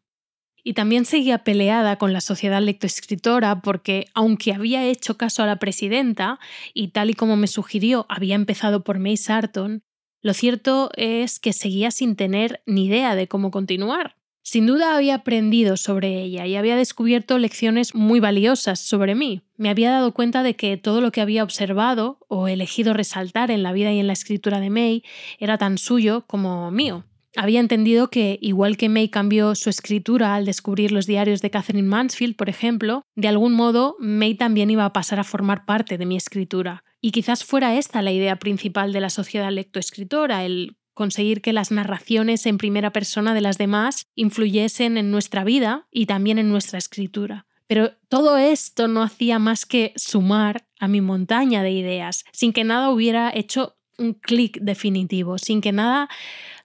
Y 0.62 0.74
también 0.74 1.04
seguía 1.04 1.38
peleada 1.38 1.96
con 1.96 2.12
la 2.12 2.20
sociedad 2.20 2.60
lectoescritora 2.60 3.62
porque, 3.62 4.06
aunque 4.14 4.52
había 4.52 4.84
hecho 4.84 5.16
caso 5.16 5.42
a 5.42 5.46
la 5.46 5.56
presidenta 5.56 6.38
y 6.74 6.88
tal 6.88 7.10
y 7.10 7.14
como 7.14 7.36
me 7.36 7.46
sugirió 7.46 8.04
había 8.08 8.34
empezado 8.34 8.84
por 8.84 8.98
May 8.98 9.16
Sarton, 9.16 9.82
lo 10.22 10.34
cierto 10.34 10.90
es 10.96 11.40
que 11.40 11.52
seguía 11.52 11.90
sin 11.90 12.16
tener 12.16 12.62
ni 12.66 12.86
idea 12.86 13.14
de 13.14 13.28
cómo 13.28 13.50
continuar. 13.50 14.16
Sin 14.42 14.66
duda 14.66 14.96
había 14.96 15.16
aprendido 15.16 15.76
sobre 15.76 16.22
ella 16.22 16.46
y 16.46 16.56
había 16.56 16.74
descubierto 16.74 17.38
lecciones 17.38 17.94
muy 17.94 18.20
valiosas 18.20 18.80
sobre 18.80 19.14
mí. 19.14 19.42
Me 19.56 19.68
había 19.68 19.90
dado 19.90 20.12
cuenta 20.12 20.42
de 20.42 20.56
que 20.56 20.76
todo 20.76 21.00
lo 21.00 21.12
que 21.12 21.20
había 21.20 21.44
observado 21.44 22.18
o 22.28 22.48
elegido 22.48 22.92
resaltar 22.94 23.50
en 23.50 23.62
la 23.62 23.72
vida 23.72 23.92
y 23.92 23.98
en 23.98 24.06
la 24.06 24.12
escritura 24.12 24.60
de 24.60 24.70
May 24.70 25.04
era 25.38 25.58
tan 25.58 25.78
suyo 25.78 26.24
como 26.26 26.70
mío. 26.70 27.04
Había 27.36 27.60
entendido 27.60 28.10
que, 28.10 28.38
igual 28.42 28.76
que 28.76 28.88
May 28.88 29.08
cambió 29.08 29.54
su 29.54 29.70
escritura 29.70 30.34
al 30.34 30.46
descubrir 30.46 30.90
los 30.90 31.06
diarios 31.06 31.42
de 31.42 31.50
Catherine 31.50 31.86
Mansfield, 31.86 32.34
por 32.34 32.48
ejemplo, 32.48 33.04
de 33.14 33.28
algún 33.28 33.52
modo 33.52 33.94
May 34.00 34.34
también 34.34 34.70
iba 34.70 34.84
a 34.84 34.92
pasar 34.92 35.20
a 35.20 35.24
formar 35.24 35.64
parte 35.64 35.96
de 35.96 36.06
mi 36.06 36.16
escritura. 36.16 36.82
Y 37.00 37.12
quizás 37.12 37.44
fuera 37.44 37.76
esta 37.76 38.02
la 38.02 38.12
idea 38.12 38.36
principal 38.36 38.92
de 38.92 39.00
la 39.00 39.10
sociedad 39.10 39.50
lectoescritora, 39.50 40.44
el 40.44 40.76
conseguir 40.94 41.40
que 41.40 41.52
las 41.52 41.70
narraciones 41.70 42.44
en 42.44 42.58
primera 42.58 42.92
persona 42.92 43.32
de 43.32 43.40
las 43.40 43.56
demás 43.56 44.06
influyesen 44.14 44.98
en 44.98 45.10
nuestra 45.10 45.44
vida 45.44 45.86
y 45.90 46.06
también 46.06 46.38
en 46.38 46.50
nuestra 46.50 46.78
escritura. 46.78 47.46
Pero 47.66 47.92
todo 48.08 48.36
esto 48.36 48.88
no 48.88 49.02
hacía 49.02 49.38
más 49.38 49.64
que 49.64 49.92
sumar 49.96 50.66
a 50.78 50.88
mi 50.88 51.00
montaña 51.00 51.62
de 51.62 51.70
ideas, 51.70 52.24
sin 52.32 52.52
que 52.52 52.64
nada 52.64 52.90
hubiera 52.90 53.30
hecho 53.34 53.76
un 53.96 54.14
clic 54.14 54.58
definitivo, 54.60 55.38
sin 55.38 55.60
que 55.60 55.72
nada 55.72 56.08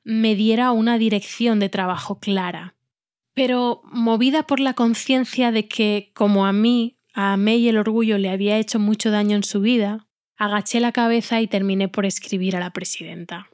me 0.04 0.36
diera 0.36 0.72
una 0.72 0.98
dirección 0.98 1.60
de 1.60 1.70
trabajo 1.70 2.20
clara. 2.20 2.76
Pero 3.34 3.82
movida 3.86 4.48
por 4.48 4.60
la 4.60 4.74
conciencia 4.74 5.52
de 5.52 5.68
que, 5.68 6.12
como 6.14 6.46
a 6.46 6.54
mí, 6.54 6.98
a 7.14 7.38
May 7.38 7.68
el 7.68 7.78
orgullo 7.78 8.18
le 8.18 8.30
había 8.30 8.58
hecho 8.58 8.80
mucho 8.80 9.12
daño 9.12 9.36
en 9.36 9.44
su 9.44 9.62
vida, 9.62 10.05
agaché 10.38 10.80
la 10.80 10.92
cabeza 10.92 11.42
y 11.42 11.48
terminé 11.48 11.88
por 11.88 12.06
escribir 12.06 12.56
a 12.56 12.60
la 12.60 12.72
presidenta. 12.72 13.50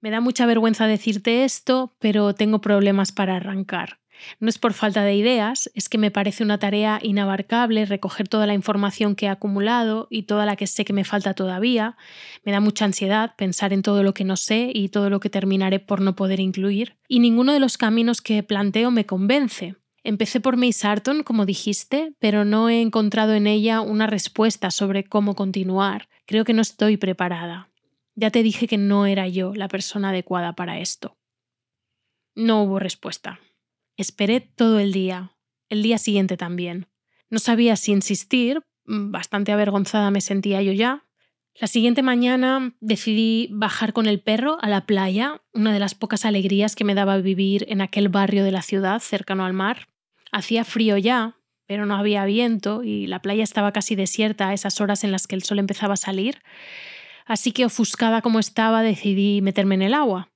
Me 0.00 0.10
da 0.10 0.20
mucha 0.20 0.46
vergüenza 0.46 0.86
decirte 0.86 1.44
esto, 1.44 1.94
pero 1.98 2.34
tengo 2.34 2.60
problemas 2.60 3.12
para 3.12 3.36
arrancar. 3.36 4.00
No 4.40 4.48
es 4.48 4.58
por 4.58 4.72
falta 4.72 5.04
de 5.04 5.14
ideas, 5.14 5.70
es 5.74 5.88
que 5.88 5.98
me 5.98 6.10
parece 6.10 6.44
una 6.44 6.58
tarea 6.58 7.00
inabarcable 7.02 7.86
recoger 7.86 8.28
toda 8.28 8.46
la 8.46 8.54
información 8.54 9.14
que 9.14 9.26
he 9.26 9.28
acumulado 9.28 10.08
y 10.10 10.24
toda 10.24 10.46
la 10.46 10.56
que 10.56 10.66
sé 10.66 10.84
que 10.84 10.92
me 10.92 11.04
falta 11.04 11.34
todavía. 11.34 11.96
Me 12.44 12.52
da 12.52 12.60
mucha 12.60 12.84
ansiedad 12.84 13.34
pensar 13.36 13.72
en 13.72 13.82
todo 13.82 14.02
lo 14.02 14.14
que 14.14 14.24
no 14.24 14.36
sé 14.36 14.70
y 14.72 14.88
todo 14.88 15.10
lo 15.10 15.20
que 15.20 15.30
terminaré 15.30 15.80
por 15.80 16.00
no 16.00 16.14
poder 16.14 16.40
incluir. 16.40 16.96
Y 17.08 17.20
ninguno 17.20 17.52
de 17.52 17.60
los 17.60 17.78
caminos 17.78 18.20
que 18.20 18.42
planteo 18.42 18.90
me 18.90 19.06
convence. 19.06 19.76
Empecé 20.04 20.40
por 20.40 20.56
May 20.56 20.72
Sarton, 20.72 21.22
como 21.22 21.46
dijiste, 21.46 22.14
pero 22.18 22.44
no 22.44 22.68
he 22.68 22.80
encontrado 22.80 23.34
en 23.34 23.46
ella 23.46 23.80
una 23.80 24.08
respuesta 24.08 24.70
sobre 24.70 25.04
cómo 25.04 25.34
continuar. 25.34 26.08
Creo 26.26 26.44
que 26.44 26.54
no 26.54 26.62
estoy 26.62 26.96
preparada. 26.96 27.68
Ya 28.14 28.30
te 28.30 28.42
dije 28.42 28.66
que 28.66 28.78
no 28.78 29.06
era 29.06 29.28
yo 29.28 29.54
la 29.54 29.68
persona 29.68 30.10
adecuada 30.10 30.54
para 30.54 30.80
esto. 30.80 31.16
No 32.34 32.64
hubo 32.64 32.78
respuesta. 32.78 33.40
Esperé 33.96 34.40
todo 34.40 34.80
el 34.80 34.92
día, 34.92 35.32
el 35.68 35.82
día 35.82 35.98
siguiente 35.98 36.36
también. 36.36 36.88
No 37.30 37.38
sabía 37.38 37.76
si 37.76 37.92
insistir, 37.92 38.62
mm, 38.86 39.12
bastante 39.12 39.52
avergonzada 39.52 40.10
me 40.10 40.20
sentía 40.20 40.62
yo 40.62 40.72
ya. 40.72 41.06
La 41.54 41.66
siguiente 41.66 42.02
mañana 42.02 42.74
decidí 42.80 43.48
bajar 43.52 43.92
con 43.92 44.06
el 44.06 44.20
perro 44.20 44.56
a 44.62 44.68
la 44.68 44.86
playa, 44.86 45.42
una 45.52 45.72
de 45.72 45.78
las 45.78 45.94
pocas 45.94 46.24
alegrías 46.24 46.74
que 46.74 46.84
me 46.84 46.94
daba 46.94 47.18
vivir 47.18 47.66
en 47.68 47.82
aquel 47.82 48.08
barrio 48.08 48.42
de 48.42 48.52
la 48.52 48.62
ciudad 48.62 49.00
cercano 49.00 49.44
al 49.44 49.52
mar. 49.52 49.91
Hacía 50.32 50.64
frío 50.64 50.96
ya, 50.96 51.36
pero 51.66 51.86
no 51.86 51.94
había 51.94 52.24
viento 52.24 52.82
y 52.82 53.06
la 53.06 53.20
playa 53.20 53.44
estaba 53.44 53.72
casi 53.72 53.94
desierta 53.94 54.48
a 54.48 54.54
esas 54.54 54.80
horas 54.80 55.04
en 55.04 55.12
las 55.12 55.26
que 55.26 55.34
el 55.34 55.42
sol 55.42 55.58
empezaba 55.58 55.94
a 55.94 55.98
salir, 55.98 56.42
así 57.26 57.52
que 57.52 57.66
ofuscada 57.66 58.22
como 58.22 58.38
estaba 58.38 58.82
decidí 58.82 59.42
meterme 59.42 59.74
en 59.76 59.82
el 59.82 59.94
agua. 59.94 60.30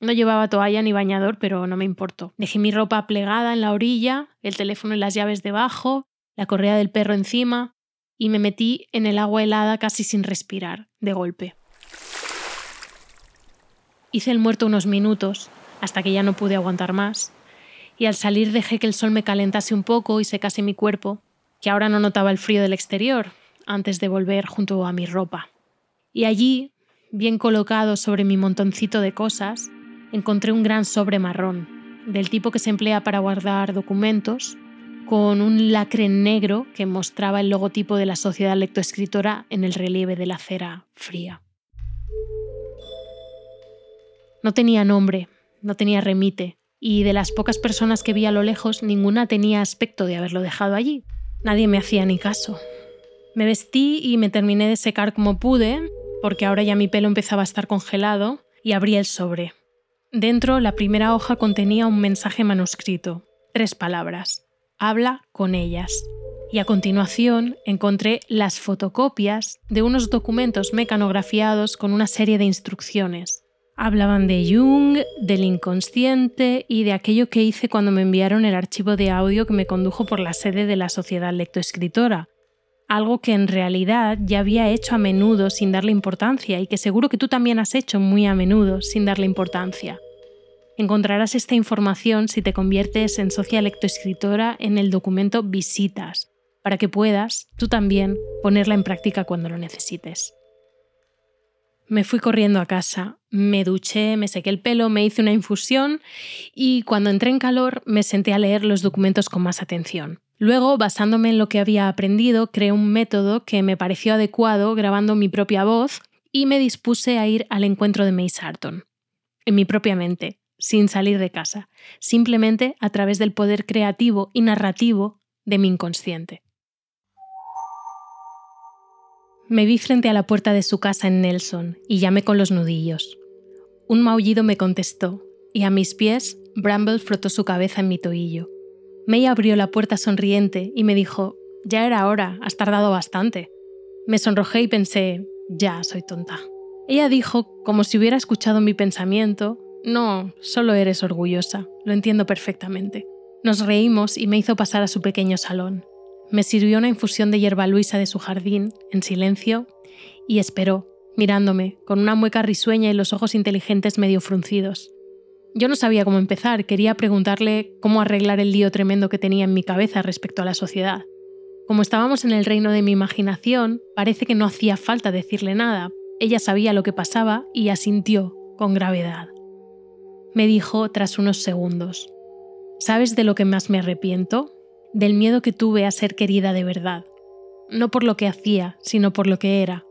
No 0.00 0.12
llevaba 0.12 0.48
toalla 0.48 0.82
ni 0.82 0.92
bañador, 0.92 1.38
pero 1.38 1.66
no 1.66 1.76
me 1.76 1.84
importó. 1.84 2.34
Dejé 2.36 2.58
mi 2.58 2.72
ropa 2.72 3.06
plegada 3.06 3.52
en 3.52 3.60
la 3.60 3.72
orilla, 3.72 4.28
el 4.42 4.56
teléfono 4.56 4.94
y 4.94 4.98
las 4.98 5.14
llaves 5.14 5.42
debajo, 5.42 6.06
la 6.36 6.46
correa 6.46 6.76
del 6.76 6.90
perro 6.90 7.14
encima, 7.14 7.74
y 8.18 8.28
me 8.28 8.38
metí 8.38 8.86
en 8.92 9.06
el 9.06 9.18
agua 9.18 9.42
helada 9.42 9.78
casi 9.78 10.04
sin 10.04 10.24
respirar, 10.24 10.88
de 11.00 11.12
golpe. 11.12 11.54
Hice 14.10 14.30
el 14.30 14.38
muerto 14.38 14.66
unos 14.66 14.86
minutos, 14.86 15.50
hasta 15.80 16.02
que 16.02 16.12
ya 16.12 16.22
no 16.22 16.34
pude 16.34 16.56
aguantar 16.56 16.92
más, 16.92 17.32
y 18.02 18.06
al 18.06 18.14
salir 18.16 18.50
dejé 18.50 18.80
que 18.80 18.88
el 18.88 18.94
sol 18.94 19.12
me 19.12 19.22
calentase 19.22 19.74
un 19.74 19.84
poco 19.84 20.18
y 20.18 20.24
secase 20.24 20.60
mi 20.60 20.74
cuerpo, 20.74 21.22
que 21.60 21.70
ahora 21.70 21.88
no 21.88 22.00
notaba 22.00 22.32
el 22.32 22.38
frío 22.38 22.60
del 22.60 22.72
exterior, 22.72 23.30
antes 23.64 24.00
de 24.00 24.08
volver 24.08 24.44
junto 24.44 24.84
a 24.84 24.92
mi 24.92 25.06
ropa. 25.06 25.50
Y 26.12 26.24
allí, 26.24 26.72
bien 27.12 27.38
colocado 27.38 27.96
sobre 27.96 28.24
mi 28.24 28.36
montoncito 28.36 29.00
de 29.00 29.14
cosas, 29.14 29.70
encontré 30.10 30.50
un 30.50 30.64
gran 30.64 30.84
sobre 30.84 31.20
marrón, 31.20 31.68
del 32.08 32.28
tipo 32.28 32.50
que 32.50 32.58
se 32.58 32.70
emplea 32.70 33.04
para 33.04 33.20
guardar 33.20 33.72
documentos, 33.72 34.58
con 35.06 35.40
un 35.40 35.70
lacre 35.70 36.08
negro 36.08 36.66
que 36.74 36.86
mostraba 36.86 37.38
el 37.38 37.50
logotipo 37.50 37.94
de 37.94 38.06
la 38.06 38.16
sociedad 38.16 38.56
lectoescritora 38.56 39.46
en 39.48 39.62
el 39.62 39.74
relieve 39.74 40.16
de 40.16 40.26
la 40.26 40.38
cera 40.38 40.86
fría. 40.92 41.40
No 44.42 44.52
tenía 44.54 44.84
nombre, 44.84 45.28
no 45.60 45.76
tenía 45.76 46.00
remite, 46.00 46.58
y 46.84 47.04
de 47.04 47.12
las 47.12 47.30
pocas 47.30 47.58
personas 47.58 48.02
que 48.02 48.12
vi 48.12 48.26
a 48.26 48.32
lo 48.32 48.42
lejos, 48.42 48.82
ninguna 48.82 49.28
tenía 49.28 49.60
aspecto 49.60 50.04
de 50.04 50.16
haberlo 50.16 50.42
dejado 50.42 50.74
allí. 50.74 51.04
Nadie 51.44 51.68
me 51.68 51.78
hacía 51.78 52.04
ni 52.04 52.18
caso. 52.18 52.58
Me 53.36 53.46
vestí 53.46 54.00
y 54.02 54.16
me 54.16 54.30
terminé 54.30 54.68
de 54.68 54.74
secar 54.74 55.14
como 55.14 55.38
pude, 55.38 55.80
porque 56.22 56.44
ahora 56.44 56.64
ya 56.64 56.74
mi 56.74 56.88
pelo 56.88 57.06
empezaba 57.06 57.42
a 57.42 57.44
estar 57.44 57.68
congelado, 57.68 58.40
y 58.64 58.72
abrí 58.72 58.96
el 58.96 59.04
sobre. 59.04 59.52
Dentro, 60.10 60.58
la 60.58 60.72
primera 60.72 61.14
hoja 61.14 61.36
contenía 61.36 61.86
un 61.86 62.00
mensaje 62.00 62.42
manuscrito, 62.42 63.28
tres 63.54 63.76
palabras. 63.76 64.44
Habla 64.76 65.22
con 65.30 65.54
ellas. 65.54 65.92
Y 66.50 66.58
a 66.58 66.64
continuación 66.64 67.58
encontré 67.64 68.18
las 68.26 68.58
fotocopias 68.58 69.60
de 69.68 69.82
unos 69.82 70.10
documentos 70.10 70.72
mecanografiados 70.74 71.76
con 71.76 71.92
una 71.92 72.08
serie 72.08 72.38
de 72.38 72.44
instrucciones. 72.44 73.41
Hablaban 73.76 74.26
de 74.26 74.46
Jung, 74.48 74.98
del 75.20 75.44
inconsciente 75.44 76.66
y 76.68 76.84
de 76.84 76.92
aquello 76.92 77.28
que 77.28 77.42
hice 77.42 77.68
cuando 77.68 77.90
me 77.90 78.02
enviaron 78.02 78.44
el 78.44 78.54
archivo 78.54 78.96
de 78.96 79.10
audio 79.10 79.46
que 79.46 79.54
me 79.54 79.66
condujo 79.66 80.04
por 80.04 80.20
la 80.20 80.34
sede 80.34 80.66
de 80.66 80.76
la 80.76 80.88
Sociedad 80.88 81.32
Lectoescritora, 81.32 82.28
algo 82.86 83.20
que 83.20 83.32
en 83.32 83.48
realidad 83.48 84.18
ya 84.20 84.40
había 84.40 84.68
hecho 84.68 84.94
a 84.94 84.98
menudo 84.98 85.48
sin 85.48 85.72
darle 85.72 85.90
importancia 85.90 86.60
y 86.60 86.66
que 86.66 86.76
seguro 86.76 87.08
que 87.08 87.16
tú 87.16 87.28
también 87.28 87.58
has 87.58 87.74
hecho 87.74 87.98
muy 87.98 88.26
a 88.26 88.34
menudo 88.34 88.82
sin 88.82 89.06
darle 89.06 89.24
importancia. 89.24 89.98
Encontrarás 90.76 91.34
esta 91.34 91.54
información 91.54 92.28
si 92.28 92.42
te 92.42 92.52
conviertes 92.52 93.18
en 93.18 93.30
socia 93.30 93.62
lectoescritora 93.62 94.54
en 94.58 94.76
el 94.76 94.90
documento 94.90 95.42
Visitas, 95.42 96.30
para 96.62 96.76
que 96.76 96.90
puedas, 96.90 97.48
tú 97.56 97.68
también, 97.68 98.16
ponerla 98.42 98.74
en 98.74 98.84
práctica 98.84 99.24
cuando 99.24 99.48
lo 99.48 99.56
necesites. 99.56 100.34
Me 101.92 102.04
fui 102.04 102.20
corriendo 102.20 102.58
a 102.58 102.64
casa, 102.64 103.18
me 103.28 103.64
duché, 103.64 104.16
me 104.16 104.26
sequé 104.26 104.48
el 104.48 104.60
pelo, 104.60 104.88
me 104.88 105.04
hice 105.04 105.20
una 105.20 105.30
infusión 105.30 106.00
y 106.54 106.84
cuando 106.84 107.10
entré 107.10 107.28
en 107.28 107.38
calor 107.38 107.82
me 107.84 108.02
senté 108.02 108.32
a 108.32 108.38
leer 108.38 108.64
los 108.64 108.80
documentos 108.80 109.28
con 109.28 109.42
más 109.42 109.60
atención. 109.60 110.18
Luego, 110.38 110.78
basándome 110.78 111.28
en 111.28 111.36
lo 111.36 111.50
que 111.50 111.58
había 111.58 111.88
aprendido, 111.88 112.50
creé 112.50 112.72
un 112.72 112.88
método 112.88 113.44
que 113.44 113.62
me 113.62 113.76
pareció 113.76 114.14
adecuado 114.14 114.74
grabando 114.74 115.16
mi 115.16 115.28
propia 115.28 115.64
voz 115.64 116.00
y 116.32 116.46
me 116.46 116.58
dispuse 116.58 117.18
a 117.18 117.28
ir 117.28 117.46
al 117.50 117.62
encuentro 117.62 118.06
de 118.06 118.12
May 118.12 118.30
Sarton. 118.30 118.84
En 119.44 119.54
mi 119.54 119.66
propia 119.66 119.94
mente, 119.94 120.38
sin 120.58 120.88
salir 120.88 121.18
de 121.18 121.30
casa, 121.30 121.68
simplemente 122.00 122.74
a 122.80 122.88
través 122.88 123.18
del 123.18 123.34
poder 123.34 123.66
creativo 123.66 124.30
y 124.32 124.40
narrativo 124.40 125.20
de 125.44 125.58
mi 125.58 125.68
inconsciente. 125.68 126.40
Me 129.52 129.66
vi 129.66 129.76
frente 129.76 130.08
a 130.08 130.14
la 130.14 130.26
puerta 130.26 130.54
de 130.54 130.62
su 130.62 130.80
casa 130.80 131.08
en 131.08 131.20
Nelson 131.20 131.76
y 131.86 131.98
llamé 131.98 132.24
con 132.24 132.38
los 132.38 132.50
nudillos. 132.50 133.18
Un 133.86 134.00
maullido 134.00 134.42
me 134.42 134.56
contestó 134.56 135.22
y 135.52 135.64
a 135.64 135.70
mis 135.70 135.94
pies 135.94 136.38
Bramble 136.56 136.98
frotó 136.98 137.28
su 137.28 137.44
cabeza 137.44 137.82
en 137.82 137.88
mi 137.88 137.98
tobillo. 137.98 138.48
May 139.06 139.26
abrió 139.26 139.54
la 139.54 139.70
puerta 139.70 139.98
sonriente 139.98 140.72
y 140.74 140.84
me 140.84 140.94
dijo, 140.94 141.36
ya 141.66 141.86
era 141.86 142.06
hora, 142.06 142.38
has 142.40 142.56
tardado 142.56 142.90
bastante. 142.90 143.50
Me 144.06 144.16
sonrojé 144.16 144.62
y 144.62 144.68
pensé, 144.68 145.28
ya, 145.50 145.84
soy 145.84 146.00
tonta. 146.00 146.40
Ella 146.88 147.10
dijo, 147.10 147.62
como 147.62 147.84
si 147.84 147.98
hubiera 147.98 148.16
escuchado 148.16 148.62
mi 148.62 148.72
pensamiento, 148.72 149.58
no, 149.84 150.32
solo 150.40 150.72
eres 150.72 151.02
orgullosa, 151.02 151.68
lo 151.84 151.92
entiendo 151.92 152.24
perfectamente. 152.24 153.06
Nos 153.44 153.66
reímos 153.66 154.16
y 154.16 154.26
me 154.28 154.38
hizo 154.38 154.56
pasar 154.56 154.82
a 154.82 154.88
su 154.88 155.02
pequeño 155.02 155.36
salón. 155.36 155.84
Me 156.32 156.42
sirvió 156.42 156.78
una 156.78 156.88
infusión 156.88 157.30
de 157.30 157.38
hierba 157.38 157.66
luisa 157.66 157.98
de 157.98 158.06
su 158.06 158.18
jardín, 158.18 158.72
en 158.90 159.02
silencio, 159.02 159.66
y 160.26 160.38
esperó, 160.38 160.88
mirándome, 161.14 161.78
con 161.84 161.98
una 161.98 162.14
mueca 162.14 162.40
risueña 162.40 162.90
y 162.90 162.94
los 162.94 163.12
ojos 163.12 163.34
inteligentes 163.34 163.98
medio 163.98 164.22
fruncidos. 164.22 164.90
Yo 165.54 165.68
no 165.68 165.76
sabía 165.76 166.06
cómo 166.06 166.16
empezar, 166.16 166.64
quería 166.64 166.94
preguntarle 166.94 167.74
cómo 167.80 168.00
arreglar 168.00 168.40
el 168.40 168.50
lío 168.50 168.70
tremendo 168.70 169.10
que 169.10 169.18
tenía 169.18 169.44
en 169.44 169.52
mi 169.52 169.62
cabeza 169.62 170.00
respecto 170.00 170.40
a 170.40 170.46
la 170.46 170.54
sociedad. 170.54 171.02
Como 171.68 171.82
estábamos 171.82 172.24
en 172.24 172.32
el 172.32 172.46
reino 172.46 172.72
de 172.72 172.80
mi 172.80 172.92
imaginación, 172.92 173.82
parece 173.94 174.24
que 174.24 174.34
no 174.34 174.46
hacía 174.46 174.78
falta 174.78 175.12
decirle 175.12 175.54
nada. 175.54 175.90
Ella 176.18 176.38
sabía 176.38 176.72
lo 176.72 176.82
que 176.82 176.94
pasaba 176.94 177.44
y 177.52 177.68
asintió 177.68 178.34
con 178.56 178.72
gravedad. 178.72 179.28
Me 180.34 180.46
dijo 180.46 180.90
tras 180.90 181.18
unos 181.18 181.42
segundos, 181.42 182.10
¿sabes 182.78 183.16
de 183.16 183.24
lo 183.24 183.34
que 183.34 183.44
más 183.44 183.68
me 183.68 183.80
arrepiento? 183.80 184.61
Del 184.92 185.14
miedo 185.14 185.42
que 185.42 185.52
tuve 185.52 185.84
a 185.86 185.90
ser 185.90 186.14
querida 186.14 186.52
de 186.52 186.64
verdad. 186.64 187.04
No 187.70 187.90
por 187.90 188.04
lo 188.04 188.16
que 188.16 188.26
hacía, 188.26 188.76
sino 188.82 189.12
por 189.12 189.26
lo 189.26 189.38
que 189.38 189.62
era. 189.62 189.84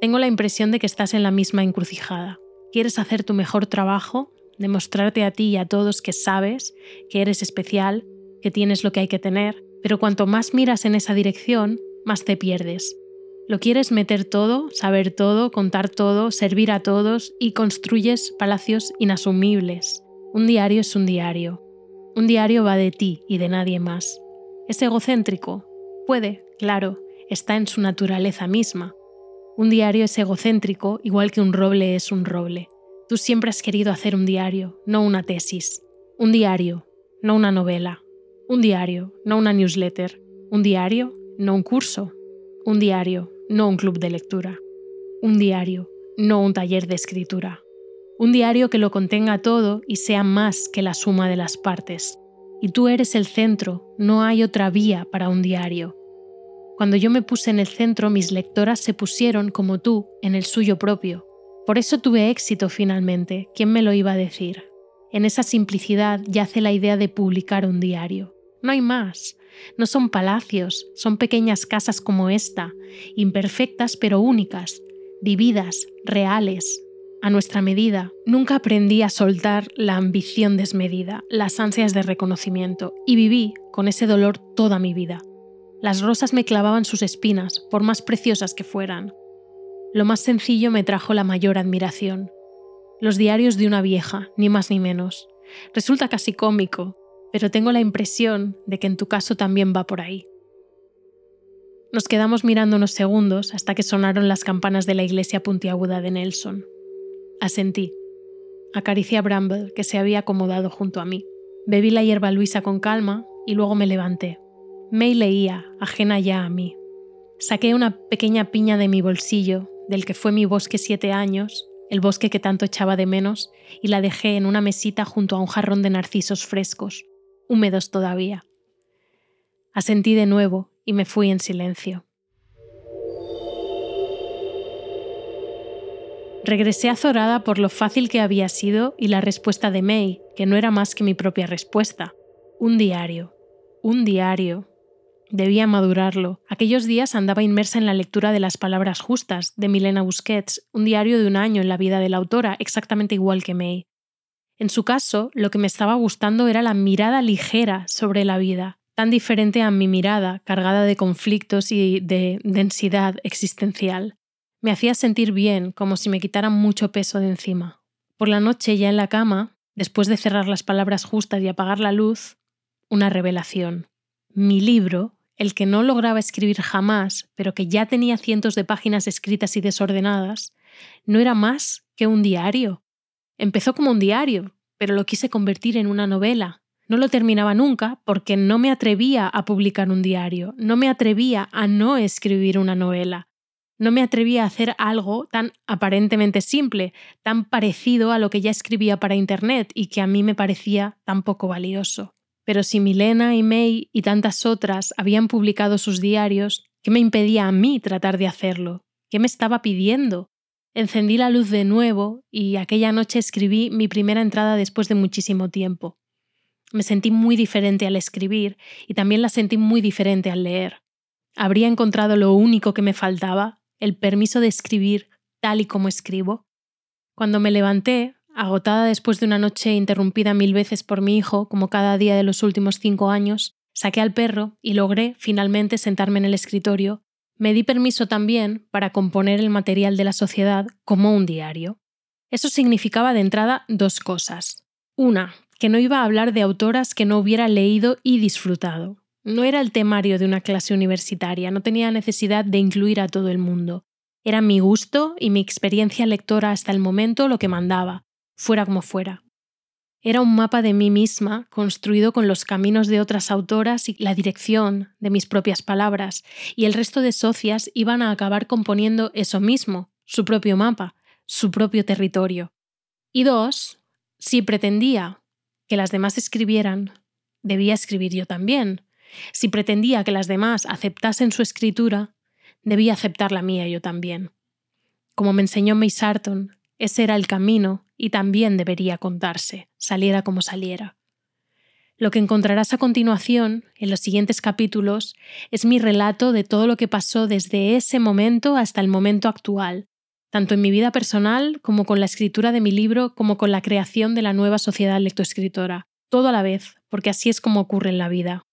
Tengo 0.00 0.18
la 0.18 0.26
impresión 0.26 0.70
de 0.70 0.78
que 0.78 0.86
estás 0.86 1.14
en 1.14 1.22
la 1.22 1.30
misma 1.30 1.62
encrucijada. 1.62 2.38
Quieres 2.72 2.98
hacer 2.98 3.24
tu 3.24 3.34
mejor 3.34 3.66
trabajo 3.66 4.34
demostrarte 4.58 5.24
a 5.24 5.30
ti 5.30 5.44
y 5.50 5.56
a 5.56 5.66
todos 5.66 6.02
que 6.02 6.12
sabes, 6.12 6.74
que 7.08 7.22
eres 7.22 7.42
especial, 7.42 8.04
que 8.42 8.50
tienes 8.50 8.84
lo 8.84 8.92
que 8.92 9.00
hay 9.00 9.08
que 9.08 9.18
tener, 9.18 9.64
pero 9.82 9.98
cuanto 9.98 10.26
más 10.26 10.54
miras 10.54 10.84
en 10.84 10.94
esa 10.94 11.14
dirección, 11.14 11.78
más 12.04 12.24
te 12.24 12.36
pierdes. 12.36 12.96
Lo 13.48 13.58
quieres 13.58 13.92
meter 13.92 14.24
todo, 14.24 14.70
saber 14.70 15.10
todo, 15.10 15.50
contar 15.50 15.90
todo, 15.90 16.30
servir 16.30 16.70
a 16.70 16.80
todos 16.80 17.34
y 17.38 17.52
construyes 17.52 18.34
palacios 18.38 18.92
inasumibles. 18.98 20.02
Un 20.32 20.46
diario 20.46 20.80
es 20.80 20.96
un 20.96 21.04
diario. 21.04 21.60
Un 22.16 22.26
diario 22.26 22.64
va 22.64 22.76
de 22.76 22.90
ti 22.90 23.22
y 23.28 23.38
de 23.38 23.48
nadie 23.48 23.80
más. 23.80 24.20
¿Es 24.68 24.80
egocéntrico? 24.82 25.66
Puede, 26.06 26.44
claro, 26.58 26.98
está 27.28 27.56
en 27.56 27.66
su 27.66 27.80
naturaleza 27.80 28.46
misma. 28.46 28.94
Un 29.56 29.70
diario 29.70 30.04
es 30.04 30.18
egocéntrico 30.18 31.00
igual 31.02 31.30
que 31.30 31.40
un 31.40 31.52
roble 31.52 31.94
es 31.94 32.10
un 32.10 32.24
roble 32.24 32.68
Tú 33.06 33.18
siempre 33.18 33.50
has 33.50 33.60
querido 33.60 33.92
hacer 33.92 34.14
un 34.14 34.24
diario, 34.24 34.80
no 34.86 35.02
una 35.02 35.22
tesis. 35.22 35.82
Un 36.18 36.32
diario, 36.32 36.86
no 37.22 37.36
una 37.36 37.52
novela. 37.52 38.02
Un 38.48 38.62
diario, 38.62 39.12
no 39.26 39.36
una 39.36 39.52
newsletter. 39.52 40.22
Un 40.50 40.62
diario, 40.62 41.14
no 41.36 41.54
un 41.54 41.62
curso. 41.62 42.12
Un 42.64 42.80
diario, 42.80 43.30
no 43.50 43.68
un 43.68 43.76
club 43.76 43.98
de 43.98 44.08
lectura. 44.08 44.58
Un 45.20 45.38
diario, 45.38 45.90
no 46.16 46.40
un 46.42 46.54
taller 46.54 46.86
de 46.86 46.94
escritura. 46.94 47.62
Un 48.18 48.32
diario 48.32 48.70
que 48.70 48.78
lo 48.78 48.90
contenga 48.90 49.42
todo 49.42 49.82
y 49.86 49.96
sea 49.96 50.22
más 50.22 50.70
que 50.72 50.80
la 50.80 50.94
suma 50.94 51.28
de 51.28 51.36
las 51.36 51.58
partes. 51.58 52.18
Y 52.64 52.70
tú 52.70 52.88
eres 52.88 53.14
el 53.14 53.26
centro, 53.26 53.94
no 53.98 54.22
hay 54.22 54.42
otra 54.42 54.70
vía 54.70 55.06
para 55.12 55.28
un 55.28 55.42
diario. 55.42 55.98
Cuando 56.78 56.96
yo 56.96 57.10
me 57.10 57.20
puse 57.20 57.50
en 57.50 57.58
el 57.58 57.66
centro, 57.66 58.08
mis 58.08 58.32
lectoras 58.32 58.80
se 58.80 58.94
pusieron, 58.94 59.50
como 59.50 59.80
tú, 59.80 60.08
en 60.22 60.34
el 60.34 60.44
suyo 60.44 60.78
propio. 60.78 61.26
Por 61.66 61.76
eso 61.76 61.98
tuve 61.98 62.30
éxito 62.30 62.70
finalmente, 62.70 63.50
¿quién 63.54 63.70
me 63.70 63.82
lo 63.82 63.92
iba 63.92 64.12
a 64.12 64.16
decir? 64.16 64.64
En 65.12 65.26
esa 65.26 65.42
simplicidad 65.42 66.22
yace 66.26 66.62
la 66.62 66.72
idea 66.72 66.96
de 66.96 67.10
publicar 67.10 67.66
un 67.66 67.80
diario. 67.80 68.34
No 68.62 68.72
hay 68.72 68.80
más. 68.80 69.36
No 69.76 69.84
son 69.84 70.08
palacios, 70.08 70.86
son 70.94 71.18
pequeñas 71.18 71.66
casas 71.66 72.00
como 72.00 72.30
esta, 72.30 72.72
imperfectas 73.14 73.98
pero 73.98 74.20
únicas, 74.20 74.80
vividas, 75.20 75.86
reales, 76.06 76.82
a 77.24 77.30
nuestra 77.30 77.62
medida. 77.62 78.12
Nunca 78.26 78.56
aprendí 78.56 79.00
a 79.00 79.08
soltar 79.08 79.68
la 79.76 79.96
ambición 79.96 80.58
desmedida, 80.58 81.24
las 81.30 81.58
ansias 81.58 81.94
de 81.94 82.02
reconocimiento, 82.02 82.92
y 83.06 83.16
viví 83.16 83.54
con 83.72 83.88
ese 83.88 84.06
dolor 84.06 84.36
toda 84.54 84.78
mi 84.78 84.92
vida. 84.92 85.22
Las 85.80 86.02
rosas 86.02 86.34
me 86.34 86.44
clavaban 86.44 86.84
sus 86.84 87.00
espinas, 87.00 87.66
por 87.70 87.82
más 87.82 88.02
preciosas 88.02 88.52
que 88.52 88.62
fueran. 88.62 89.14
Lo 89.94 90.04
más 90.04 90.20
sencillo 90.20 90.70
me 90.70 90.84
trajo 90.84 91.14
la 91.14 91.24
mayor 91.24 91.56
admiración. 91.56 92.30
Los 93.00 93.16
diarios 93.16 93.56
de 93.56 93.68
una 93.68 93.80
vieja, 93.80 94.28
ni 94.36 94.50
más 94.50 94.68
ni 94.68 94.78
menos. 94.78 95.26
Resulta 95.72 96.08
casi 96.08 96.34
cómico, 96.34 96.98
pero 97.32 97.50
tengo 97.50 97.72
la 97.72 97.80
impresión 97.80 98.58
de 98.66 98.78
que 98.78 98.86
en 98.86 98.98
tu 98.98 99.08
caso 99.08 99.34
también 99.34 99.72
va 99.74 99.86
por 99.86 100.02
ahí. 100.02 100.26
Nos 101.90 102.06
quedamos 102.06 102.44
mirando 102.44 102.76
unos 102.76 102.90
segundos 102.90 103.54
hasta 103.54 103.74
que 103.74 103.82
sonaron 103.82 104.28
las 104.28 104.44
campanas 104.44 104.84
de 104.84 104.94
la 104.94 105.04
iglesia 105.04 105.42
puntiaguda 105.42 106.02
de 106.02 106.10
Nelson. 106.10 106.66
Asentí. 107.40 107.92
Acaricié 108.72 109.18
a 109.18 109.22
Bramble, 109.22 109.72
que 109.74 109.84
se 109.84 109.98
había 109.98 110.20
acomodado 110.20 110.70
junto 110.70 111.00
a 111.00 111.04
mí. 111.04 111.24
Bebí 111.66 111.90
la 111.90 112.02
hierba 112.02 112.30
luisa 112.30 112.62
con 112.62 112.80
calma 112.80 113.26
y 113.46 113.54
luego 113.54 113.74
me 113.74 113.86
levanté. 113.86 114.38
May 114.90 115.14
leía, 115.14 115.66
ajena 115.80 116.20
ya 116.20 116.44
a 116.44 116.50
mí. 116.50 116.76
Saqué 117.38 117.74
una 117.74 117.98
pequeña 118.08 118.50
piña 118.50 118.76
de 118.76 118.88
mi 118.88 119.02
bolsillo, 119.02 119.70
del 119.88 120.04
que 120.04 120.14
fue 120.14 120.32
mi 120.32 120.44
bosque 120.44 120.78
siete 120.78 121.12
años, 121.12 121.68
el 121.90 122.00
bosque 122.00 122.30
que 122.30 122.40
tanto 122.40 122.64
echaba 122.64 122.96
de 122.96 123.06
menos, 123.06 123.50
y 123.82 123.88
la 123.88 124.00
dejé 124.00 124.36
en 124.36 124.46
una 124.46 124.60
mesita 124.60 125.04
junto 125.04 125.36
a 125.36 125.40
un 125.40 125.46
jarrón 125.46 125.82
de 125.82 125.90
narcisos 125.90 126.46
frescos, 126.46 127.04
húmedos 127.48 127.90
todavía. 127.90 128.44
Asentí 129.72 130.14
de 130.14 130.26
nuevo 130.26 130.70
y 130.84 130.92
me 130.92 131.04
fui 131.04 131.30
en 131.30 131.40
silencio. 131.40 132.04
Regresé 136.44 136.90
azorada 136.90 137.42
por 137.42 137.58
lo 137.58 137.70
fácil 137.70 138.10
que 138.10 138.20
había 138.20 138.50
sido 138.50 138.94
y 138.98 139.08
la 139.08 139.22
respuesta 139.22 139.70
de 139.70 139.80
May, 139.80 140.20
que 140.36 140.44
no 140.44 140.56
era 140.56 140.70
más 140.70 140.94
que 140.94 141.02
mi 141.02 141.14
propia 141.14 141.46
respuesta. 141.46 142.12
Un 142.60 142.76
diario. 142.76 143.34
Un 143.82 144.04
diario. 144.04 144.68
Debía 145.30 145.66
madurarlo. 145.66 146.42
Aquellos 146.50 146.84
días 146.84 147.14
andaba 147.14 147.42
inmersa 147.42 147.78
en 147.78 147.86
la 147.86 147.94
lectura 147.94 148.30
de 148.30 148.40
Las 148.40 148.58
Palabras 148.58 149.00
Justas, 149.00 149.54
de 149.56 149.68
Milena 149.68 150.02
Busquets, 150.02 150.68
un 150.70 150.84
diario 150.84 151.18
de 151.18 151.26
un 151.26 151.36
año 151.36 151.62
en 151.62 151.68
la 151.70 151.78
vida 151.78 151.98
de 151.98 152.10
la 152.10 152.18
autora, 152.18 152.56
exactamente 152.58 153.14
igual 153.14 153.42
que 153.42 153.54
May. 153.54 153.86
En 154.58 154.68
su 154.68 154.84
caso, 154.84 155.30
lo 155.32 155.50
que 155.50 155.58
me 155.58 155.66
estaba 155.66 155.94
gustando 155.94 156.46
era 156.46 156.60
la 156.60 156.74
mirada 156.74 157.22
ligera 157.22 157.86
sobre 157.88 158.26
la 158.26 158.36
vida, 158.36 158.78
tan 158.94 159.08
diferente 159.08 159.62
a 159.62 159.70
mi 159.70 159.88
mirada, 159.88 160.42
cargada 160.44 160.84
de 160.84 160.96
conflictos 160.96 161.72
y 161.72 162.00
de 162.00 162.38
densidad 162.44 163.16
existencial. 163.24 164.18
Me 164.64 164.70
hacía 164.70 164.94
sentir 164.94 165.32
bien, 165.32 165.72
como 165.72 165.98
si 165.98 166.08
me 166.08 166.20
quitaran 166.20 166.54
mucho 166.54 166.90
peso 166.90 167.20
de 167.20 167.28
encima. 167.28 167.82
Por 168.16 168.28
la 168.28 168.40
noche, 168.40 168.78
ya 168.78 168.88
en 168.88 168.96
la 168.96 169.08
cama, 169.08 169.58
después 169.74 170.08
de 170.08 170.16
cerrar 170.16 170.48
las 170.48 170.62
palabras 170.62 171.04
justas 171.04 171.42
y 171.42 171.48
apagar 171.48 171.80
la 171.80 171.92
luz, 171.92 172.38
una 172.88 173.10
revelación. 173.10 173.88
Mi 174.32 174.62
libro, 174.62 175.18
el 175.36 175.52
que 175.52 175.66
no 175.66 175.82
lograba 175.82 176.18
escribir 176.18 176.62
jamás, 176.62 177.28
pero 177.34 177.52
que 177.52 177.66
ya 177.66 177.84
tenía 177.84 178.16
cientos 178.16 178.54
de 178.54 178.64
páginas 178.64 179.06
escritas 179.06 179.54
y 179.58 179.60
desordenadas, 179.60 180.54
no 181.04 181.18
era 181.18 181.34
más 181.34 181.84
que 181.94 182.06
un 182.06 182.22
diario. 182.22 182.82
Empezó 183.36 183.74
como 183.74 183.90
un 183.90 183.98
diario, 183.98 184.54
pero 184.78 184.94
lo 184.94 185.04
quise 185.04 185.28
convertir 185.28 185.76
en 185.76 185.88
una 185.88 186.06
novela. 186.06 186.62
No 186.88 186.96
lo 186.96 187.10
terminaba 187.10 187.52
nunca 187.52 188.00
porque 188.06 188.38
no 188.38 188.58
me 188.58 188.70
atrevía 188.70 189.28
a 189.28 189.44
publicar 189.44 189.90
un 189.90 190.00
diario, 190.00 190.54
no 190.56 190.76
me 190.76 190.88
atrevía 190.88 191.50
a 191.52 191.66
no 191.66 191.98
escribir 191.98 192.58
una 192.58 192.74
novela 192.74 193.28
no 193.78 193.90
me 193.90 194.02
atrevía 194.02 194.44
a 194.44 194.46
hacer 194.46 194.74
algo 194.78 195.26
tan 195.30 195.52
aparentemente 195.66 196.40
simple, 196.40 196.92
tan 197.22 197.44
parecido 197.44 198.12
a 198.12 198.18
lo 198.18 198.30
que 198.30 198.40
ya 198.40 198.50
escribía 198.50 198.98
para 198.98 199.16
Internet 199.16 199.70
y 199.74 199.86
que 199.86 200.00
a 200.00 200.06
mí 200.06 200.22
me 200.22 200.34
parecía 200.34 200.98
tan 201.04 201.22
poco 201.22 201.48
valioso. 201.48 202.14
Pero 202.44 202.62
si 202.62 202.78
Milena 202.78 203.34
y 203.34 203.42
May 203.42 203.88
y 203.92 204.02
tantas 204.02 204.46
otras 204.46 204.94
habían 204.96 205.28
publicado 205.28 205.78
sus 205.78 206.00
diarios, 206.00 206.64
¿qué 206.82 206.90
me 206.90 207.00
impedía 207.00 207.48
a 207.48 207.52
mí 207.52 207.80
tratar 207.80 208.18
de 208.18 208.26
hacerlo? 208.26 208.82
¿Qué 209.10 209.18
me 209.18 209.26
estaba 209.26 209.62
pidiendo? 209.62 210.28
Encendí 210.74 211.16
la 211.16 211.30
luz 211.30 211.50
de 211.50 211.64
nuevo 211.64 212.24
y 212.30 212.56
aquella 212.56 212.92
noche 212.92 213.18
escribí 213.18 213.70
mi 213.70 213.88
primera 213.88 214.20
entrada 214.20 214.56
después 214.56 214.88
de 214.88 214.96
muchísimo 214.96 215.48
tiempo. 215.48 215.96
Me 216.72 216.82
sentí 216.82 217.10
muy 217.10 217.36
diferente 217.36 217.86
al 217.86 217.96
escribir 217.96 218.56
y 218.88 218.94
también 218.94 219.22
la 219.22 219.28
sentí 219.28 219.56
muy 219.56 219.80
diferente 219.80 220.30
al 220.30 220.42
leer. 220.42 220.82
¿Habría 221.36 221.68
encontrado 221.68 222.16
lo 222.16 222.32
único 222.32 222.74
que 222.74 222.82
me 222.82 222.92
faltaba? 222.92 223.60
El 223.84 223.96
permiso 223.96 224.40
de 224.40 224.48
escribir 224.48 225.10
tal 225.40 225.60
y 225.60 225.66
como 225.66 225.88
escribo. 225.88 226.46
Cuando 227.14 227.38
me 227.38 227.50
levanté, 227.50 228.16
agotada 228.34 228.86
después 228.86 229.20
de 229.20 229.26
una 229.26 229.38
noche 229.38 229.74
interrumpida 229.74 230.32
mil 230.32 230.54
veces 230.54 230.82
por 230.82 231.02
mi 231.02 231.18
hijo, 231.18 231.48
como 231.48 231.68
cada 231.68 231.98
día 231.98 232.16
de 232.16 232.22
los 232.22 232.42
últimos 232.42 232.78
cinco 232.78 233.10
años, 233.10 233.54
saqué 233.74 234.00
al 234.00 234.14
perro 234.14 234.56
y 234.62 234.72
logré 234.72 235.14
finalmente 235.18 235.76
sentarme 235.76 236.18
en 236.18 236.24
el 236.24 236.34
escritorio. 236.34 237.02
Me 237.36 237.52
di 237.52 237.62
permiso 237.62 238.06
también 238.06 238.66
para 238.70 238.90
componer 238.90 239.38
el 239.38 239.50
material 239.50 239.96
de 239.96 240.04
la 240.04 240.12
sociedad 240.12 240.66
como 240.84 241.14
un 241.14 241.26
diario. 241.26 241.78
Eso 242.30 242.48
significaba 242.48 243.12
de 243.12 243.20
entrada 243.20 243.64
dos 243.68 244.00
cosas. 244.00 244.64
Una, 244.96 245.34
que 245.58 245.68
no 245.68 245.78
iba 245.78 246.00
a 246.00 246.04
hablar 246.04 246.32
de 246.32 246.42
autoras 246.42 246.94
que 246.94 247.04
no 247.04 247.18
hubiera 247.18 247.48
leído 247.48 247.98
y 248.02 248.18
disfrutado. 248.18 249.03
No 249.24 249.42
era 249.44 249.62
el 249.62 249.72
temario 249.72 250.18
de 250.18 250.26
una 250.26 250.42
clase 250.42 250.74
universitaria, 250.74 251.50
no 251.50 251.62
tenía 251.62 251.90
necesidad 251.90 252.44
de 252.44 252.58
incluir 252.58 253.00
a 253.00 253.08
todo 253.08 253.28
el 253.30 253.38
mundo. 253.38 253.86
Era 254.22 254.42
mi 254.42 254.58
gusto 254.58 255.16
y 255.18 255.30
mi 255.30 255.40
experiencia 255.40 256.04
lectora 256.04 256.50
hasta 256.50 256.72
el 256.72 256.78
momento 256.78 257.26
lo 257.26 257.38
que 257.38 257.48
mandaba, 257.48 258.04
fuera 258.36 258.66
como 258.66 258.82
fuera. 258.82 259.22
Era 260.02 260.20
un 260.20 260.34
mapa 260.34 260.60
de 260.60 260.74
mí 260.74 260.90
misma, 260.90 261.46
construido 261.48 262.12
con 262.12 262.28
los 262.28 262.44
caminos 262.44 262.88
de 262.88 263.00
otras 263.00 263.30
autoras 263.30 263.88
y 263.88 263.96
la 263.98 264.14
dirección 264.14 264.94
de 264.98 265.08
mis 265.08 265.24
propias 265.24 265.62
palabras, 265.62 266.22
y 266.54 266.66
el 266.66 266.74
resto 266.74 267.00
de 267.00 267.12
socias 267.12 267.70
iban 267.74 268.02
a 268.02 268.10
acabar 268.10 268.46
componiendo 268.46 269.10
eso 269.14 269.40
mismo, 269.40 269.90
su 270.04 270.26
propio 270.26 270.58
mapa, 270.58 270.94
su 271.24 271.50
propio 271.50 271.86
territorio. 271.86 272.52
Y 273.14 273.24
dos, 273.24 273.78
si 274.18 274.42
pretendía 274.42 275.22
que 275.66 275.78
las 275.78 275.90
demás 275.90 276.18
escribieran, 276.18 276.92
debía 277.42 277.72
escribir 277.72 278.12
yo 278.12 278.26
también, 278.26 278.82
si 279.32 279.48
pretendía 279.48 280.04
que 280.04 280.12
las 280.12 280.26
demás 280.26 280.66
aceptasen 280.66 281.32
su 281.32 281.42
escritura, 281.42 282.14
debía 282.62 282.92
aceptar 282.92 283.32
la 283.32 283.42
mía 283.42 283.68
yo 283.68 283.80
también. 283.80 284.30
Como 285.14 285.32
me 285.32 285.42
enseñó 285.42 285.74
May 285.74 285.90
Sarton, 285.90 286.56
ese 286.78 287.04
era 287.04 287.16
el 287.16 287.26
camino 287.26 287.86
y 287.96 288.10
también 288.10 288.56
debería 288.56 288.98
contarse, 288.98 289.68
saliera 289.76 290.22
como 290.22 290.42
saliera. 290.42 290.96
Lo 291.96 292.10
que 292.10 292.18
encontrarás 292.18 292.72
a 292.74 292.78
continuación, 292.78 293.64
en 293.76 293.90
los 293.90 294.00
siguientes 294.00 294.40
capítulos, 294.40 295.14
es 295.52 295.64
mi 295.64 295.78
relato 295.78 296.32
de 296.32 296.42
todo 296.42 296.66
lo 296.66 296.76
que 296.76 296.88
pasó 296.88 297.28
desde 297.28 297.76
ese 297.76 298.00
momento 298.00 298.56
hasta 298.56 298.80
el 298.80 298.88
momento 298.88 299.28
actual, 299.28 299.86
tanto 300.30 300.54
en 300.54 300.60
mi 300.60 300.72
vida 300.72 300.90
personal 300.90 301.60
como 301.62 301.84
con 301.84 302.00
la 302.00 302.06
escritura 302.06 302.50
de 302.50 302.60
mi 302.60 302.72
libro, 302.72 303.14
como 303.14 303.38
con 303.38 303.52
la 303.52 303.62
creación 303.62 304.16
de 304.16 304.22
la 304.22 304.32
nueva 304.32 304.58
sociedad 304.58 305.00
lectoescritora, 305.00 305.86
todo 306.08 306.28
a 306.28 306.32
la 306.32 306.42
vez, 306.42 306.74
porque 306.88 307.10
así 307.10 307.28
es 307.28 307.40
como 307.40 307.60
ocurre 307.60 307.90
en 307.90 307.98
la 307.98 308.08
vida. 308.08 308.44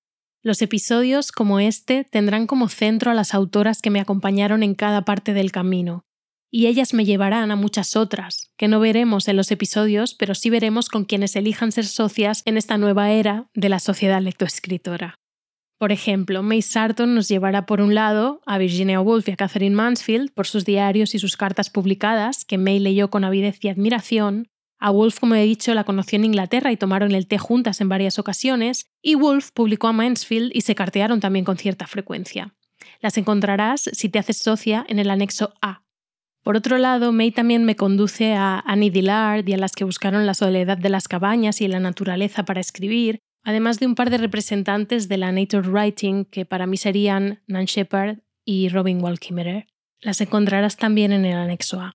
Los 0.43 0.63
episodios 0.63 1.31
como 1.31 1.59
este 1.59 2.03
tendrán 2.03 2.47
como 2.47 2.67
centro 2.67 3.11
a 3.11 3.13
las 3.13 3.35
autoras 3.35 3.79
que 3.79 3.91
me 3.91 3.99
acompañaron 3.99 4.63
en 4.63 4.73
cada 4.73 5.05
parte 5.05 5.33
del 5.33 5.51
camino, 5.51 6.03
y 6.49 6.65
ellas 6.65 6.95
me 6.95 7.05
llevarán 7.05 7.51
a 7.51 7.55
muchas 7.55 7.95
otras, 7.95 8.51
que 8.57 8.67
no 8.67 8.79
veremos 8.79 9.27
en 9.27 9.37
los 9.37 9.51
episodios, 9.51 10.15
pero 10.15 10.33
sí 10.33 10.49
veremos 10.49 10.89
con 10.89 11.05
quienes 11.05 11.35
elijan 11.35 11.71
ser 11.71 11.85
socias 11.85 12.41
en 12.45 12.57
esta 12.57 12.79
nueva 12.79 13.11
era 13.11 13.49
de 13.53 13.69
la 13.69 13.79
sociedad 13.79 14.19
lectoescritora. 14.19 15.15
Por 15.77 15.91
ejemplo, 15.91 16.41
May 16.41 16.63
Sarton 16.63 17.13
nos 17.13 17.27
llevará 17.27 17.67
por 17.67 17.79
un 17.79 17.93
lado 17.93 18.41
a 18.47 18.57
Virginia 18.57 18.99
Woolf 18.99 19.29
y 19.29 19.31
a 19.31 19.35
Catherine 19.35 19.75
Mansfield 19.75 20.31
por 20.33 20.47
sus 20.47 20.65
diarios 20.65 21.13
y 21.13 21.19
sus 21.19 21.37
cartas 21.37 21.69
publicadas, 21.69 22.45
que 22.45 22.57
May 22.57 22.79
leyó 22.79 23.11
con 23.11 23.23
avidez 23.23 23.63
y 23.63 23.69
admiración. 23.69 24.47
A 24.83 24.89
Woolf, 24.89 25.19
como 25.19 25.35
he 25.35 25.43
dicho, 25.43 25.75
la 25.75 25.83
conoció 25.83 26.15
en 26.15 26.25
Inglaterra 26.25 26.71
y 26.71 26.75
tomaron 26.75 27.11
el 27.11 27.27
té 27.27 27.37
juntas 27.37 27.81
en 27.81 27.89
varias 27.89 28.17
ocasiones, 28.17 28.87
y 28.99 29.13
Woolf 29.13 29.51
publicó 29.51 29.87
a 29.87 29.93
Mansfield 29.93 30.51
y 30.55 30.61
se 30.61 30.73
cartearon 30.73 31.19
también 31.19 31.45
con 31.45 31.57
cierta 31.57 31.85
frecuencia. 31.85 32.55
Las 32.99 33.15
encontrarás 33.19 33.91
si 33.93 34.09
te 34.09 34.17
haces 34.17 34.37
socia 34.37 34.83
en 34.89 34.97
el 34.97 35.11
anexo 35.11 35.53
A. 35.61 35.83
Por 36.41 36.57
otro 36.57 36.79
lado, 36.79 37.11
May 37.11 37.29
también 37.29 37.63
me 37.63 37.75
conduce 37.75 38.33
a 38.33 38.59
Annie 38.65 38.89
Dillard 38.89 39.47
y 39.47 39.53
a 39.53 39.57
las 39.57 39.73
que 39.73 39.83
buscaron 39.83 40.25
la 40.25 40.33
soledad 40.33 40.79
de 40.79 40.89
las 40.89 41.07
cabañas 41.07 41.61
y 41.61 41.67
la 41.67 41.79
naturaleza 41.79 42.43
para 42.43 42.59
escribir, 42.59 43.19
además 43.43 43.79
de 43.79 43.85
un 43.85 43.93
par 43.93 44.09
de 44.09 44.17
representantes 44.17 45.07
de 45.07 45.17
la 45.17 45.31
nature 45.31 45.69
writing 45.69 46.25
que 46.25 46.45
para 46.45 46.65
mí 46.65 46.77
serían 46.77 47.43
Nan 47.45 47.65
Shepard 47.65 48.17
y 48.45 48.69
Robin 48.69 48.99
Wall 49.03 49.19
Kimmerer. 49.19 49.67
Las 49.99 50.21
encontrarás 50.21 50.77
también 50.77 51.11
en 51.11 51.25
el 51.25 51.37
anexo 51.37 51.79
A. 51.79 51.93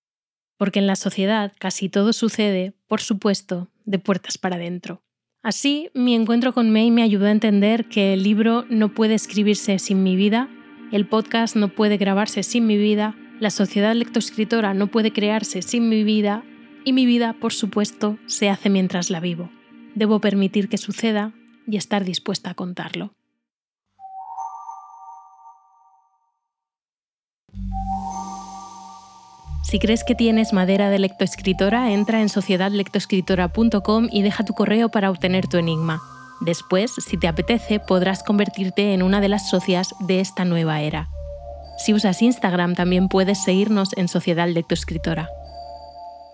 Porque 0.59 0.79
en 0.79 0.87
la 0.87 0.97
sociedad 0.97 1.53
casi 1.59 1.89
todo 1.89 2.13
sucede, 2.13 2.75
por 2.87 3.01
supuesto, 3.01 3.69
de 3.85 3.99
puertas 3.99 4.39
para 4.39 4.57
adentro. 4.57 5.03
Así, 5.43 5.91
mi 5.95 6.15
encuentro 6.15 6.53
con 6.53 6.71
May 6.71 6.91
me 6.91 7.03
ayudó 7.03 7.27
a 7.27 7.31
entender 7.31 7.89
que 7.89 8.13
el 8.13 8.23
libro 8.23 8.65
no 8.69 8.95
puede 8.95 9.15
escribirse 9.15 9.79
sin 9.79 10.03
mi 10.03 10.17
vida, 10.17 10.49
el 10.93 11.07
podcast 11.07 11.57
no 11.57 11.69
puede 11.69 11.99
grabarse 11.99 12.43
sin 12.43 12.67
mi 12.67 12.77
vida, 12.77 13.15
la 13.39 13.51
sociedad 13.51 13.95
lectoescritora 13.95 14.75
no 14.75 14.89
puede 14.89 15.13
crearse 15.13 15.63
sin 15.63 15.89
mi 15.89 16.05
vida 16.05 16.43
y 16.85 16.93
mi 16.93 17.07
vida, 17.07 17.35
por 17.35 17.53
supuesto, 17.53 18.19
se 18.27 18.49
hace 18.49 18.71
mientras 18.71 19.11
la 19.11 19.21
vivo. 19.21 19.51
Debo 19.95 20.21
permitir 20.21 20.69
que 20.69 20.79
suceda 20.79 21.33
y 21.67 21.77
estar 21.77 22.05
dispuesta 22.05 22.51
a 22.51 22.55
contarlo. 22.55 23.15
Si 29.69 29.81
crees 29.81 30.05
que 30.05 30.15
tienes 30.15 30.53
madera 30.53 30.91
de 30.91 31.01
lectoescritora, 31.01 31.91
entra 31.91 32.23
en 32.23 32.29
sociedadlectoescritora.com 32.29 34.09
y 34.13 34.23
deja 34.23 34.45
tu 34.45 34.55
correo 34.55 34.91
para 34.91 35.11
obtener 35.11 35.49
tu 35.49 35.57
enigma. 35.57 36.01
Después, 36.41 36.93
si 37.05 37.19
te 37.19 37.27
apetece, 37.27 37.81
podrás 37.81 38.23
convertirte 38.23 38.95
en 38.95 39.03
una 39.03 39.21
de 39.21 39.29
las 39.29 39.51
socias 39.51 39.93
de 39.99 40.21
esta 40.21 40.45
nueva 40.45 40.83
era. 40.83 41.09
Si 41.79 41.93
usas 41.93 42.23
Instagram 42.23 42.77
también 42.77 43.09
puedes 43.09 43.43
seguirnos 43.43 43.91
en 43.97 44.07
Sociedad 44.07 44.49
Lectoescritora. 44.49 45.29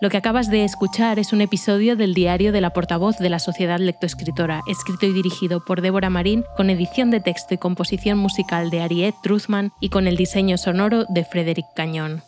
Lo 0.03 0.11
que 0.11 0.19
acabas 0.19 0.51
de 0.51 0.65
escuchar 0.65 1.19
es 1.19 1.33
un 1.33 1.41
episodio 1.41 1.97
del 1.97 2.13
diario 2.13 2.53
de 2.53 2.61
la 2.61 2.75
portavoz 2.75 3.17
de 3.17 3.31
la 3.31 3.39
Sociedad 3.39 3.79
Lectoescritora, 3.79 4.61
escrito 4.69 5.07
y 5.07 5.15
dirigido 5.15 5.65
por 5.65 5.81
Débora 5.81 6.11
Marín, 6.11 6.45
con 6.55 6.69
edición 6.69 7.11
de 7.11 7.21
texto 7.21 7.55
y 7.55 7.59
composición 7.59 8.19
musical 8.19 8.69
de 8.69 8.83
Ariette 8.83 9.17
Truthman 9.23 9.73
y 9.81 9.89
con 9.89 10.07
el 10.07 10.17
diseño 10.19 10.59
sonoro 10.59 11.07
de 11.09 11.25
Frederick 11.25 11.67
Cañón. 11.75 12.23